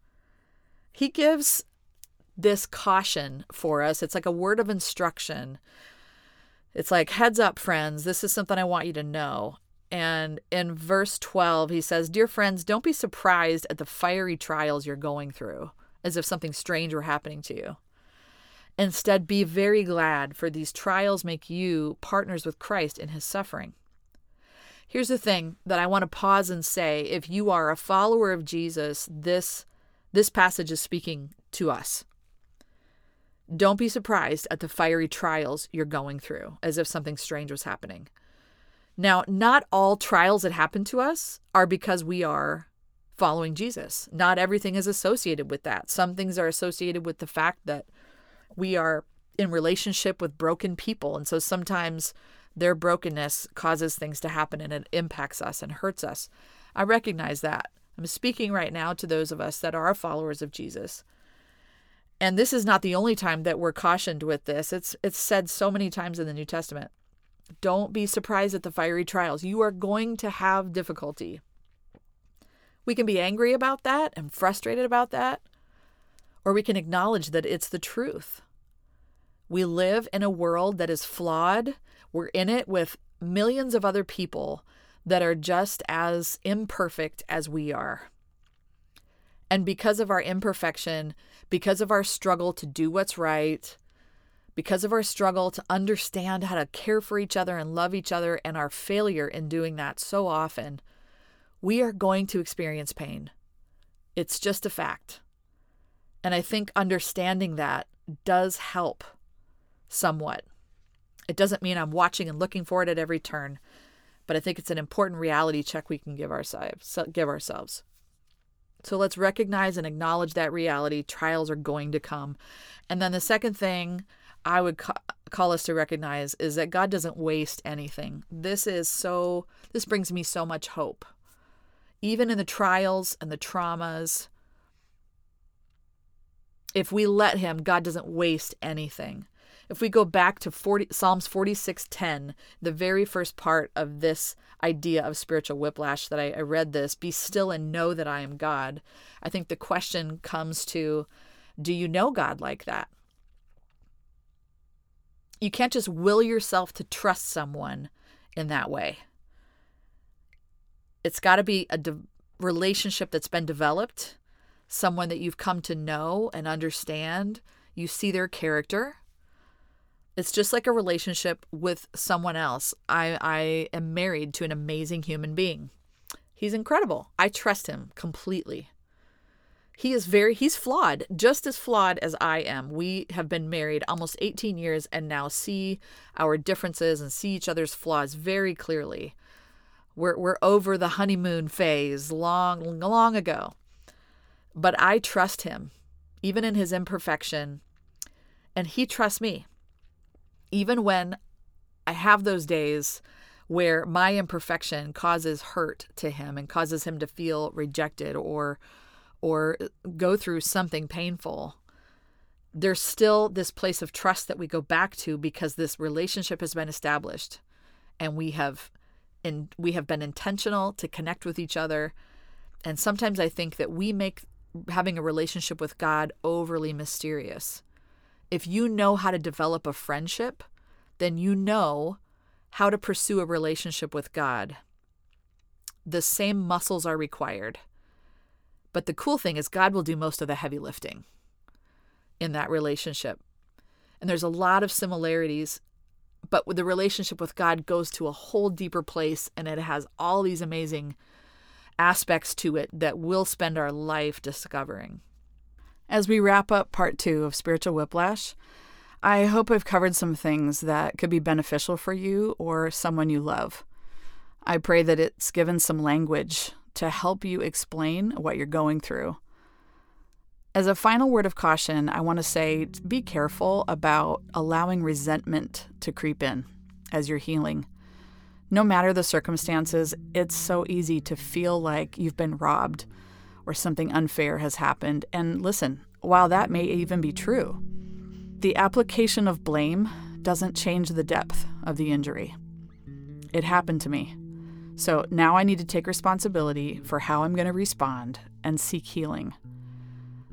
he 0.94 1.10
gives 1.10 1.66
this 2.38 2.66
caution 2.66 3.46
for 3.52 3.82
us. 3.82 4.02
It's 4.02 4.16
like 4.16 4.26
a 4.26 4.32
word 4.32 4.60
of 4.60 4.70
instruction. 4.70 5.58
It's 6.76 6.92
like, 6.92 7.12
heads 7.12 7.40
up, 7.40 7.58
friends, 7.58 8.04
this 8.04 8.24
is 8.24 8.34
something 8.34 8.58
I 8.58 8.66
want 8.66 8.86
you 8.86 8.94
to 8.94 9.04
know. 9.04 9.58
And 9.90 10.42
in 10.52 10.76
verse 10.76 11.18
12, 11.18 11.70
he 11.70 11.80
says, 11.80 12.10
Dear 12.10 12.28
friends, 12.28 12.66
don't 12.66 12.84
be 12.84 12.92
surprised 12.92 13.66
at 13.70 13.78
the 13.78 13.86
fiery 13.86 14.36
trials 14.36 14.86
you're 14.86 14.98
going 14.98 15.32
through, 15.32 15.72
as 16.04 16.18
if 16.18 16.26
something 16.26 16.52
strange 16.52 16.94
were 16.94 17.04
happening 17.04 17.42
to 17.44 17.56
you. 17.56 17.78
Instead, 18.78 19.26
be 19.26 19.46
very 19.46 19.84
glad, 19.84 20.36
for 20.36 20.50
these 20.50 20.74
trials 20.74 21.24
make 21.24 21.50
you 21.50 21.98
partners 22.02 22.46
with 22.46 22.60
Christ 22.60 22.98
in 22.98 23.10
his 23.10 23.24
suffering. 23.24 23.74
Here's 24.86 25.08
the 25.08 25.18
thing 25.18 25.56
that 25.66 25.80
I 25.80 25.88
want 25.88 26.04
to 26.04 26.08
pause 26.08 26.50
and 26.50 26.64
say 26.64 27.02
if 27.02 27.30
you 27.30 27.50
are 27.50 27.72
a 27.72 27.78
follower 27.78 28.34
of 28.34 28.46
Jesus, 28.46 29.08
this 29.10 29.66
this 30.12 30.30
passage 30.30 30.72
is 30.72 30.80
speaking 30.80 31.32
to 31.52 31.70
us. 31.70 32.06
Don't 33.54 33.78
be 33.78 33.90
surprised 33.90 34.48
at 34.50 34.60
the 34.60 34.70
fiery 34.70 35.08
trials 35.08 35.70
you're 35.72 35.86
going 35.86 36.20
through, 36.20 36.58
as 36.64 36.78
if 36.78 36.88
something 36.88 37.18
strange 37.18 37.52
was 37.52 37.64
happening. 37.64 38.08
Now, 38.98 39.24
not 39.28 39.66
all 39.72 39.98
trials 39.98 40.44
that 40.44 40.54
happen 40.54 40.84
to 40.86 41.02
us 41.02 41.40
are 41.54 41.68
because 41.68 42.04
we 42.04 42.24
are 42.24 42.68
following 43.18 43.56
Jesus. 43.56 44.10
Not 44.12 44.38
everything 44.38 44.76
is 44.76 44.88
associated 44.88 45.52
with 45.52 45.64
that. 45.64 45.90
Some 45.90 46.16
things 46.16 46.40
are 46.40 46.48
associated 46.48 47.06
with 47.06 47.20
the 47.20 47.28
fact 47.28 47.60
that 47.66 47.86
we 48.56 48.76
are 48.76 49.04
in 49.38 49.52
relationship 49.52 50.22
with 50.22 50.38
broken 50.38 50.76
people. 50.76 51.18
And 51.18 51.28
so 51.28 51.40
sometimes 51.40 52.14
their 52.56 52.76
brokenness 52.76 53.48
causes 53.54 53.96
things 53.96 54.20
to 54.22 54.30
happen 54.30 54.62
and 54.62 54.72
it 54.74 54.90
impacts 54.92 55.42
us 55.42 55.62
and 55.62 55.72
hurts 55.72 56.04
us. 56.04 56.30
I 56.76 56.84
recognize 56.84 57.42
that. 57.42 57.68
I'm 57.98 58.06
speaking 58.06 58.52
right 58.52 58.74
now 58.74 58.94
to 58.94 59.08
those 59.08 59.32
of 59.32 59.42
us 59.42 59.60
that 59.60 59.76
are 59.76 59.94
followers 59.94 60.42
of 60.42 60.52
Jesus. 60.52 61.04
And 62.20 62.38
this 62.38 62.54
is 62.54 62.66
not 62.66 62.82
the 62.82 62.96
only 62.96 63.16
time 63.16 63.44
that 63.44 63.60
we're 63.60 63.74
cautioned 63.74 64.24
with 64.24 64.46
this. 64.46 64.72
It's 64.72 64.96
it's 65.04 65.18
said 65.18 65.50
so 65.50 65.70
many 65.70 65.90
times 65.90 66.20
in 66.20 66.28
the 66.28 66.34
New 66.34 66.46
Testament. 66.46 66.92
Don't 67.62 67.94
be 67.94 68.06
surprised 68.06 68.56
at 68.56 68.64
the 68.64 68.72
fiery 68.72 69.06
trials. 69.06 69.44
You 69.44 69.62
are 69.62 69.72
going 69.72 70.18
to 70.18 70.30
have 70.30 70.74
difficulty. 70.74 71.42
We 72.86 72.96
can 72.96 73.06
be 73.06 73.20
angry 73.20 73.54
about 73.54 73.84
that 73.84 74.14
and 74.16 74.32
frustrated 74.32 74.86
about 74.86 75.12
that, 75.12 75.42
or 76.44 76.54
we 76.54 76.64
can 76.64 76.76
acknowledge 76.76 77.32
that 77.32 77.46
it's 77.46 77.70
the 77.70 77.80
truth. 77.80 78.42
We 79.50 79.66
live 79.66 80.08
in 80.14 80.24
a 80.24 80.30
world 80.30 80.78
that 80.78 80.90
is 80.90 81.06
flawed. 81.06 81.76
We're 82.12 82.28
in 82.28 82.50
it 82.50 82.68
with 82.68 82.98
millions 83.20 83.76
of 83.76 83.86
other 83.86 84.04
people 84.04 84.64
that 85.06 85.22
are 85.22 85.36
just 85.36 85.84
as 85.88 86.40
imperfect 86.44 87.24
as 87.30 87.48
we 87.48 87.72
are. 87.72 88.10
And 89.50 89.66
because 89.66 90.00
of 90.00 90.10
our 90.10 90.22
imperfection, 90.22 91.14
because 91.50 91.82
of 91.82 91.92
our 91.92 92.04
struggle 92.04 92.52
to 92.54 92.66
do 92.66 92.90
what's 92.90 93.18
right, 93.18 93.78
because 94.56 94.84
of 94.84 94.94
our 94.94 95.04
struggle 95.04 95.52
to 95.52 95.64
understand 95.70 96.46
how 96.46 96.56
to 96.56 96.66
care 96.68 97.02
for 97.02 97.20
each 97.20 97.38
other 97.38 97.58
and 97.58 97.76
love 97.76 97.94
each 97.94 98.12
other, 98.12 98.40
and 98.44 98.58
our 98.58 98.70
failure 98.70 99.28
in 99.28 99.50
doing 99.50 99.76
that 99.76 100.00
so 100.00 100.28
often, 100.28 100.80
we 101.62 101.82
are 101.82 101.92
going 101.92 102.26
to 102.28 102.40
experience 102.40 102.94
pain. 102.94 103.30
It's 104.16 104.40
just 104.40 104.66
a 104.66 104.70
fact. 104.70 105.20
And 106.24 106.34
I 106.34 106.42
think 106.42 106.72
understanding 106.76 107.56
that 107.58 107.88
does 108.24 108.58
help 108.58 109.04
somewhat. 109.90 110.44
It 111.28 111.36
doesn't 111.36 111.62
mean 111.62 111.78
I'm 111.78 111.92
watching 111.92 112.30
and 112.30 112.40
looking 112.40 112.64
for 112.64 112.82
it 112.82 112.90
at 112.90 112.98
every 112.98 113.20
turn, 113.20 113.60
but 114.26 114.38
I 114.38 114.40
think 114.40 114.58
it's 114.58 114.72
an 114.72 114.78
important 114.78 115.20
reality 115.20 115.64
check 115.64 115.90
we 115.90 115.98
can 115.98 116.16
give 116.16 116.32
ourselves. 116.32 116.98
Give 117.12 117.28
ourselves. 117.28 117.84
So 118.86 118.98
let's 118.98 119.18
recognize 119.18 119.78
and 119.78 119.88
acknowledge 119.88 120.36
that 120.36 120.54
reality. 120.54 121.02
Trials 121.02 121.50
are 121.50 121.56
going 121.56 121.92
to 121.92 122.00
come. 122.00 122.38
And 122.90 123.02
then 123.02 123.12
the 123.12 123.20
second 123.20 123.58
thing 123.58 124.06
I 124.46 124.62
would 124.62 124.78
ca- 124.78 124.94
call 125.32 125.52
us 125.52 125.64
to 125.64 125.74
recognize 125.74 126.36
is 126.36 126.56
that 126.56 126.70
God 126.70 126.92
doesn't 126.92 127.18
waste 127.18 127.62
anything. 127.66 128.24
This 128.32 128.68
is 128.68 128.88
so, 128.88 129.48
this 129.74 129.86
brings 129.86 130.12
me 130.12 130.22
so 130.22 130.46
much 130.46 130.68
hope. 130.68 131.04
Even 132.02 132.30
in 132.30 132.38
the 132.38 132.46
trials 132.46 133.18
and 133.20 133.32
the 133.32 133.38
traumas, 133.38 134.28
if 136.76 136.92
we 136.92 137.08
let 137.08 137.40
Him, 137.40 137.64
God 137.64 137.84
doesn't 137.84 138.06
waste 138.06 138.54
anything. 138.62 139.26
If 139.70 139.82
we 139.82 139.90
go 139.90 140.06
back 140.06 140.40
to 140.40 140.52
40, 140.52 140.88
Psalms 140.92 141.28
46:10, 141.28 142.36
the 142.62 142.72
very 142.72 143.06
first 143.06 143.36
part 143.36 143.72
of 143.76 144.00
this 144.00 144.36
idea 144.64 145.04
of 145.04 145.18
spiritual 145.18 145.58
whiplash 145.58 146.08
that 146.08 146.20
I, 146.20 146.32
I 146.32 146.42
read 146.42 146.72
this, 146.72 146.96
be 146.96 147.12
still 147.12 147.52
and 147.52 147.72
know 147.72 147.94
that 147.94 148.08
I 148.08 148.22
am 148.22 148.38
God. 148.38 148.82
I 149.22 149.30
think 149.30 149.48
the 149.48 149.56
question 149.56 150.20
comes 150.22 150.66
to 150.66 151.08
do 151.60 151.74
you 151.74 151.88
know 151.88 152.12
God 152.12 152.42
like 152.42 152.66
that? 152.66 152.90
You 155.40 155.52
can't 155.52 155.74
just 155.74 155.90
will 155.90 156.22
yourself 156.22 156.74
to 156.74 156.84
trust 156.84 157.28
someone 157.28 157.90
in 158.36 158.48
that 158.48 158.70
way. 158.70 159.00
It's 161.04 161.20
got 161.20 161.38
to 161.38 161.44
be 161.44 161.66
a 161.70 161.78
de- 161.78 162.00
relationship 162.40 163.12
that's 163.12 163.28
been 163.28 163.46
developed, 163.46 164.18
someone 164.68 165.10
that 165.10 165.20
you've 165.20 165.38
come 165.38 165.62
to 165.62 165.76
know 165.76 166.30
and 166.34 166.48
understand. 166.48 167.42
You 167.74 167.88
see 167.88 168.12
their 168.12 168.28
character. 168.28 168.98
It's 170.16 170.32
just 170.32 170.54
like 170.54 170.66
a 170.66 170.72
relationship 170.72 171.46
with 171.52 171.88
someone 171.94 172.36
else. 172.36 172.74
I, 172.88 173.18
I 173.20 173.68
am 173.74 173.94
married 173.94 174.34
to 174.36 174.46
an 174.46 174.52
amazing 174.52 175.04
human 175.04 175.36
being. 175.36 175.72
He's 176.34 176.54
incredible. 176.54 177.10
I 177.20 177.30
trust 177.30 177.68
him 177.68 177.92
completely. 177.96 178.70
He 179.78 179.92
is 179.92 180.06
very, 180.06 180.34
he's 180.34 180.56
flawed, 180.56 181.06
just 181.14 181.46
as 181.46 181.58
flawed 181.58 181.98
as 182.00 182.16
I 182.22 182.40
am. 182.40 182.70
We 182.70 183.08
have 183.10 183.28
been 183.28 183.50
married 183.50 183.84
almost 183.88 184.16
18 184.22 184.58
years 184.58 184.88
and 184.92 185.08
now 185.08 185.28
see 185.28 185.80
our 186.18 186.38
differences 186.38 187.02
and 187.02 187.12
see 187.12 187.36
each 187.36 187.50
other's 187.50 187.76
flaws 187.76 188.14
very 188.14 188.56
clearly. 188.56 189.16
We're, 189.96 190.18
we're 190.18 190.38
over 190.42 190.78
the 190.78 190.90
honeymoon 190.90 191.50
phase 191.50 192.10
long, 192.10 192.80
long 192.80 193.18
ago. 193.18 193.54
But 194.56 194.82
I 194.82 195.00
trust 195.00 195.42
him, 195.42 195.72
even 196.22 196.46
in 196.46 196.56
his 196.56 196.72
imperfection, 196.72 197.60
and 198.56 198.68
he 198.68 198.86
trusts 198.86 199.20
me. 199.20 199.46
Even 200.56 200.86
when 200.86 201.18
I 201.86 201.92
have 201.92 202.24
those 202.24 202.46
days 202.46 203.02
where 203.48 203.86
my 203.86 204.16
imperfection 204.16 204.94
causes 204.94 205.42
hurt 205.42 205.88
to 205.98 206.10
him 206.10 206.38
and 206.38 206.48
causes 206.48 206.86
him 206.86 206.98
to 207.00 207.08
feel 207.08 207.52
rejected 207.52 208.16
or 208.16 208.58
or 209.20 209.58
go 209.98 210.16
through 210.16 210.40
something 210.40 210.88
painful, 210.88 211.56
there's 212.54 212.82
still 212.82 213.28
this 213.28 213.52
place 213.52 213.82
of 213.82 213.92
trust 213.92 214.30
that 214.30 214.38
we 214.38 214.48
go 214.48 214.62
back 214.62 214.96
to 214.96 215.18
because 215.18 215.56
this 215.56 215.78
relationship 215.78 216.40
has 216.40 216.54
been 216.54 216.70
established 216.70 217.42
and 218.00 218.16
we 218.16 218.32
have 218.32 218.72
and 219.26 219.54
we 219.58 219.74
have 219.74 219.86
been 219.86 220.02
intentional 220.02 220.72
to 220.72 220.88
connect 220.88 221.26
with 221.26 221.38
each 221.38 221.58
other. 221.58 221.94
And 222.64 222.80
sometimes 222.80 223.20
I 223.20 223.28
think 223.28 223.58
that 223.58 223.72
we 223.72 223.92
make 223.92 224.22
having 224.70 224.98
a 224.98 225.02
relationship 225.02 225.60
with 225.60 225.78
God 225.78 226.14
overly 226.24 226.72
mysterious. 226.72 227.62
If 228.32 228.48
you 228.48 228.68
know 228.68 228.96
how 228.96 229.12
to 229.12 229.20
develop 229.20 229.68
a 229.68 229.74
friendship, 229.74 230.44
then 230.98 231.18
you 231.18 231.36
know 231.36 231.98
how 232.52 232.70
to 232.70 232.78
pursue 232.78 233.20
a 233.20 233.26
relationship 233.26 233.94
with 233.94 234.14
God. 234.14 234.58
The 235.86 236.02
same 236.02 236.40
muscles 236.40 236.86
are 236.86 236.98
required. 236.98 237.60
But 238.74 238.88
the 238.88 238.94
cool 238.94 239.18
thing 239.18 239.38
is, 239.38 239.48
God 239.48 239.74
will 239.74 239.84
do 239.84 239.96
most 239.96 240.22
of 240.22 240.28
the 240.28 240.36
heavy 240.36 240.60
lifting 240.60 241.06
in 242.20 242.32
that 242.32 242.50
relationship. 242.50 243.20
And 244.02 244.10
there's 244.10 244.24
a 244.24 244.30
lot 244.30 244.64
of 244.64 244.72
similarities, 244.72 245.62
but 246.30 246.44
the 246.48 246.66
relationship 246.66 247.22
with 247.22 247.36
God 247.36 247.66
goes 247.66 247.90
to 247.92 248.08
a 248.08 248.12
whole 248.12 248.50
deeper 248.50 248.84
place 248.84 249.30
and 249.38 249.48
it 249.48 249.60
has 249.60 249.88
all 249.98 250.24
these 250.24 250.42
amazing 250.42 250.96
aspects 251.78 252.34
to 252.36 252.56
it 252.56 252.70
that 252.74 253.00
we'll 253.00 253.26
spend 253.26 253.58
our 253.58 253.72
life 253.72 254.22
discovering. 254.22 255.02
As 255.88 256.08
we 256.08 256.20
wrap 256.20 256.52
up 256.52 256.72
part 256.72 256.98
two 256.98 257.24
of 257.24 257.36
Spiritual 257.36 257.76
Whiplash, 257.76 258.36
I 259.04 259.26
hope 259.26 259.52
I've 259.52 259.66
covered 259.66 259.96
some 259.96 260.16
things 260.16 260.62
that 260.62 260.98
could 260.98 261.12
be 261.12 261.20
beneficial 261.20 261.78
for 261.78 261.94
you 261.94 262.36
or 262.40 262.72
someone 262.72 263.10
you 263.10 263.20
love. 263.20 263.64
I 264.44 264.58
pray 264.58 264.82
that 264.84 265.00
it's 265.00 265.30
given 265.30 265.60
some 265.60 265.82
language 265.82 266.52
to 266.76 266.90
help 266.90 267.24
you 267.24 267.42
explain 267.42 268.12
what 268.12 268.36
you're 268.36 268.48
going 268.48 268.80
through. 268.80 269.18
As 270.56 270.68
a 270.68 270.76
final 270.76 271.10
word 271.10 271.26
of 271.26 271.36
caution, 271.36 271.88
I 271.90 272.02
want 272.02 272.18
to 272.18 272.24
say 272.24 272.66
be 272.66 273.02
careful 273.02 273.64
about 273.68 274.24
allowing 274.34 274.82
resentment 274.82 275.68
to 275.82 275.92
creep 275.92 276.24
in 276.24 276.46
as 276.92 277.10
you're 277.10 277.18
healing. 277.20 277.66
No 278.50 278.64
matter 278.64 278.92
the 278.92 279.04
circumstances, 279.04 279.94
it's 280.14 280.36
so 280.36 280.66
easy 280.68 281.00
to 281.02 281.16
feel 281.16 281.62
like 281.62 281.98
you've 281.98 282.18
been 282.18 282.38
robbed 282.38 282.86
or 283.46 283.54
something 283.54 283.92
unfair 283.92 284.40
has 284.40 284.56
happened. 284.56 285.06
And 285.14 285.42
listen, 285.42 285.82
while 286.02 286.30
that 286.30 286.50
may 286.50 286.64
even 286.64 287.02
be 287.02 287.12
true, 287.12 287.62
the 288.40 288.56
application 288.56 289.28
of 289.28 289.44
blame 289.44 289.90
doesn't 290.22 290.56
change 290.56 290.90
the 290.90 291.04
depth 291.04 291.46
of 291.64 291.78
the 291.78 291.92
injury. 291.92 292.36
It 293.34 293.44
happened 293.44 293.82
to 293.82 293.90
me. 293.90 294.16
So 294.76 295.06
now 295.10 295.38
I 295.38 295.44
need 295.44 295.60
to 295.60 295.66
take 295.66 295.88
responsibility 295.88 296.82
for 296.84 297.00
how 297.00 297.24
I'm 297.24 297.36
going 297.36 297.48
to 297.48 297.54
respond 297.54 298.20
and 298.44 298.60
seek 298.60 298.86
healing. 298.86 299.34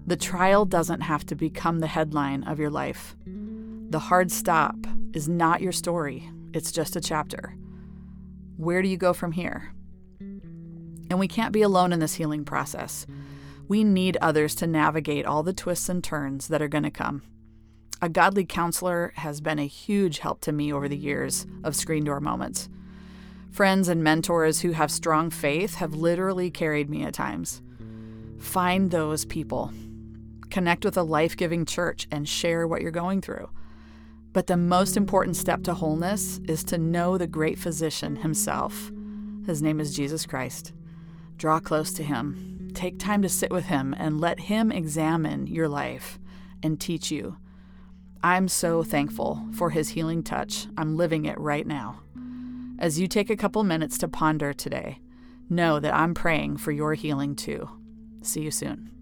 The 0.07 0.17
trial 0.17 0.65
doesn't 0.65 1.03
have 1.03 1.25
to 1.27 1.37
become 1.37 1.79
the 1.79 1.87
headline 1.87 2.43
of 2.45 2.59
your 2.59 2.71
life. 2.71 3.15
The 3.25 4.01
hard 4.01 4.33
stop 4.33 4.77
is 5.13 5.29
not 5.29 5.61
your 5.61 5.73
story, 5.73 6.29
it's 6.53 6.73
just 6.73 6.97
a 6.97 7.01
chapter. 7.01 7.57
Where 8.57 8.83
do 8.83 8.89
you 8.89 8.97
go 8.97 9.13
from 9.13 9.33
here? 9.33 9.73
And 11.13 11.21
we 11.21 11.29
can't 11.29 11.53
be 11.53 11.61
alone 11.61 11.93
in 11.93 12.01
this 12.01 12.15
healing 12.15 12.43
process. 12.43 13.07
We 13.69 13.85
need 13.85 14.17
others 14.23 14.55
to 14.55 14.67
navigate 14.67 15.27
all 15.27 15.43
the 15.43 15.53
twists 15.53 15.91
and 15.91 16.03
turns 16.03 16.49
that 16.49 16.63
are 16.63 16.69
going 16.69 16.85
to 16.85 16.91
come. 16.91 17.21
A 18.01 18.09
godly 18.09 18.47
counselor 18.47 19.13
has 19.17 19.43
been 19.43 19.59
a 19.59 19.67
huge 19.67 20.21
help 20.21 20.41
to 20.41 20.53
me 20.53 20.73
over 20.73 20.89
the 20.89 20.97
years 20.97 21.47
of 21.65 21.77
screen 21.77 22.05
door 22.05 22.19
moments. 22.19 22.71
Friends 23.51 23.89
and 23.89 24.03
mentors 24.03 24.63
who 24.63 24.71
have 24.71 24.91
strong 24.91 25.29
faith 25.29 25.75
have 25.75 25.93
literally 25.93 26.51
carried 26.51 26.89
me 26.89 27.05
at 27.05 27.13
times. 27.13 27.61
Find 28.39 28.91
those 28.91 29.27
people. 29.27 29.71
Connect 30.49 30.83
with 30.83 30.97
a 30.97 31.03
life 31.03 31.37
giving 31.37 31.67
church 31.67 32.09
and 32.11 32.27
share 32.27 32.67
what 32.67 32.81
you're 32.81 32.91
going 32.91 33.21
through. 33.21 33.51
But 34.33 34.47
the 34.47 34.57
most 34.57 34.97
important 34.97 35.37
step 35.37 35.63
to 35.65 35.75
wholeness 35.75 36.41
is 36.49 36.65
to 36.65 36.79
know 36.79 37.19
the 37.19 37.27
great 37.27 37.59
physician 37.59 38.17
himself. 38.17 38.91
His 39.45 39.61
name 39.61 39.79
is 39.79 39.95
Jesus 39.95 40.25
Christ. 40.25 40.73
Draw 41.43 41.59
close 41.59 41.93
to 41.95 42.05
him. 42.05 42.71
Take 42.73 43.01
time 43.01 43.21
to 43.23 43.29
sit 43.29 43.51
with 43.51 43.65
him 43.65 43.97
and 43.99 44.21
let 44.21 44.39
him 44.39 44.71
examine 44.71 45.49
your 45.49 45.69
life 45.69 46.21
and 46.63 46.81
teach 46.81 47.11
you 47.11 47.37
I'm 48.23 48.47
so 48.47 48.85
thankful 48.85 49.45
for 49.53 49.71
his 49.71 49.89
healing 49.89 50.23
touch. 50.23 50.69
I'm 50.79 50.97
living 50.97 51.25
it 51.25 51.37
right 51.41 51.67
now. 51.67 51.99
As 52.79 53.01
you 53.01 53.09
take 53.09 53.29
a 53.29 53.37
couple 53.37 53.65
minutes 53.65 53.99
to 53.99 54.07
ponder 54.07 54.53
today, 54.53 55.01
know 55.51 55.81
that 55.81 55.93
I'm 55.93 56.15
praying 56.15 56.59
for 56.59 56.71
your 56.71 56.95
healing 56.95 57.35
too. 57.35 57.69
See 58.23 58.43
you 58.43 58.53
soon. 58.53 58.93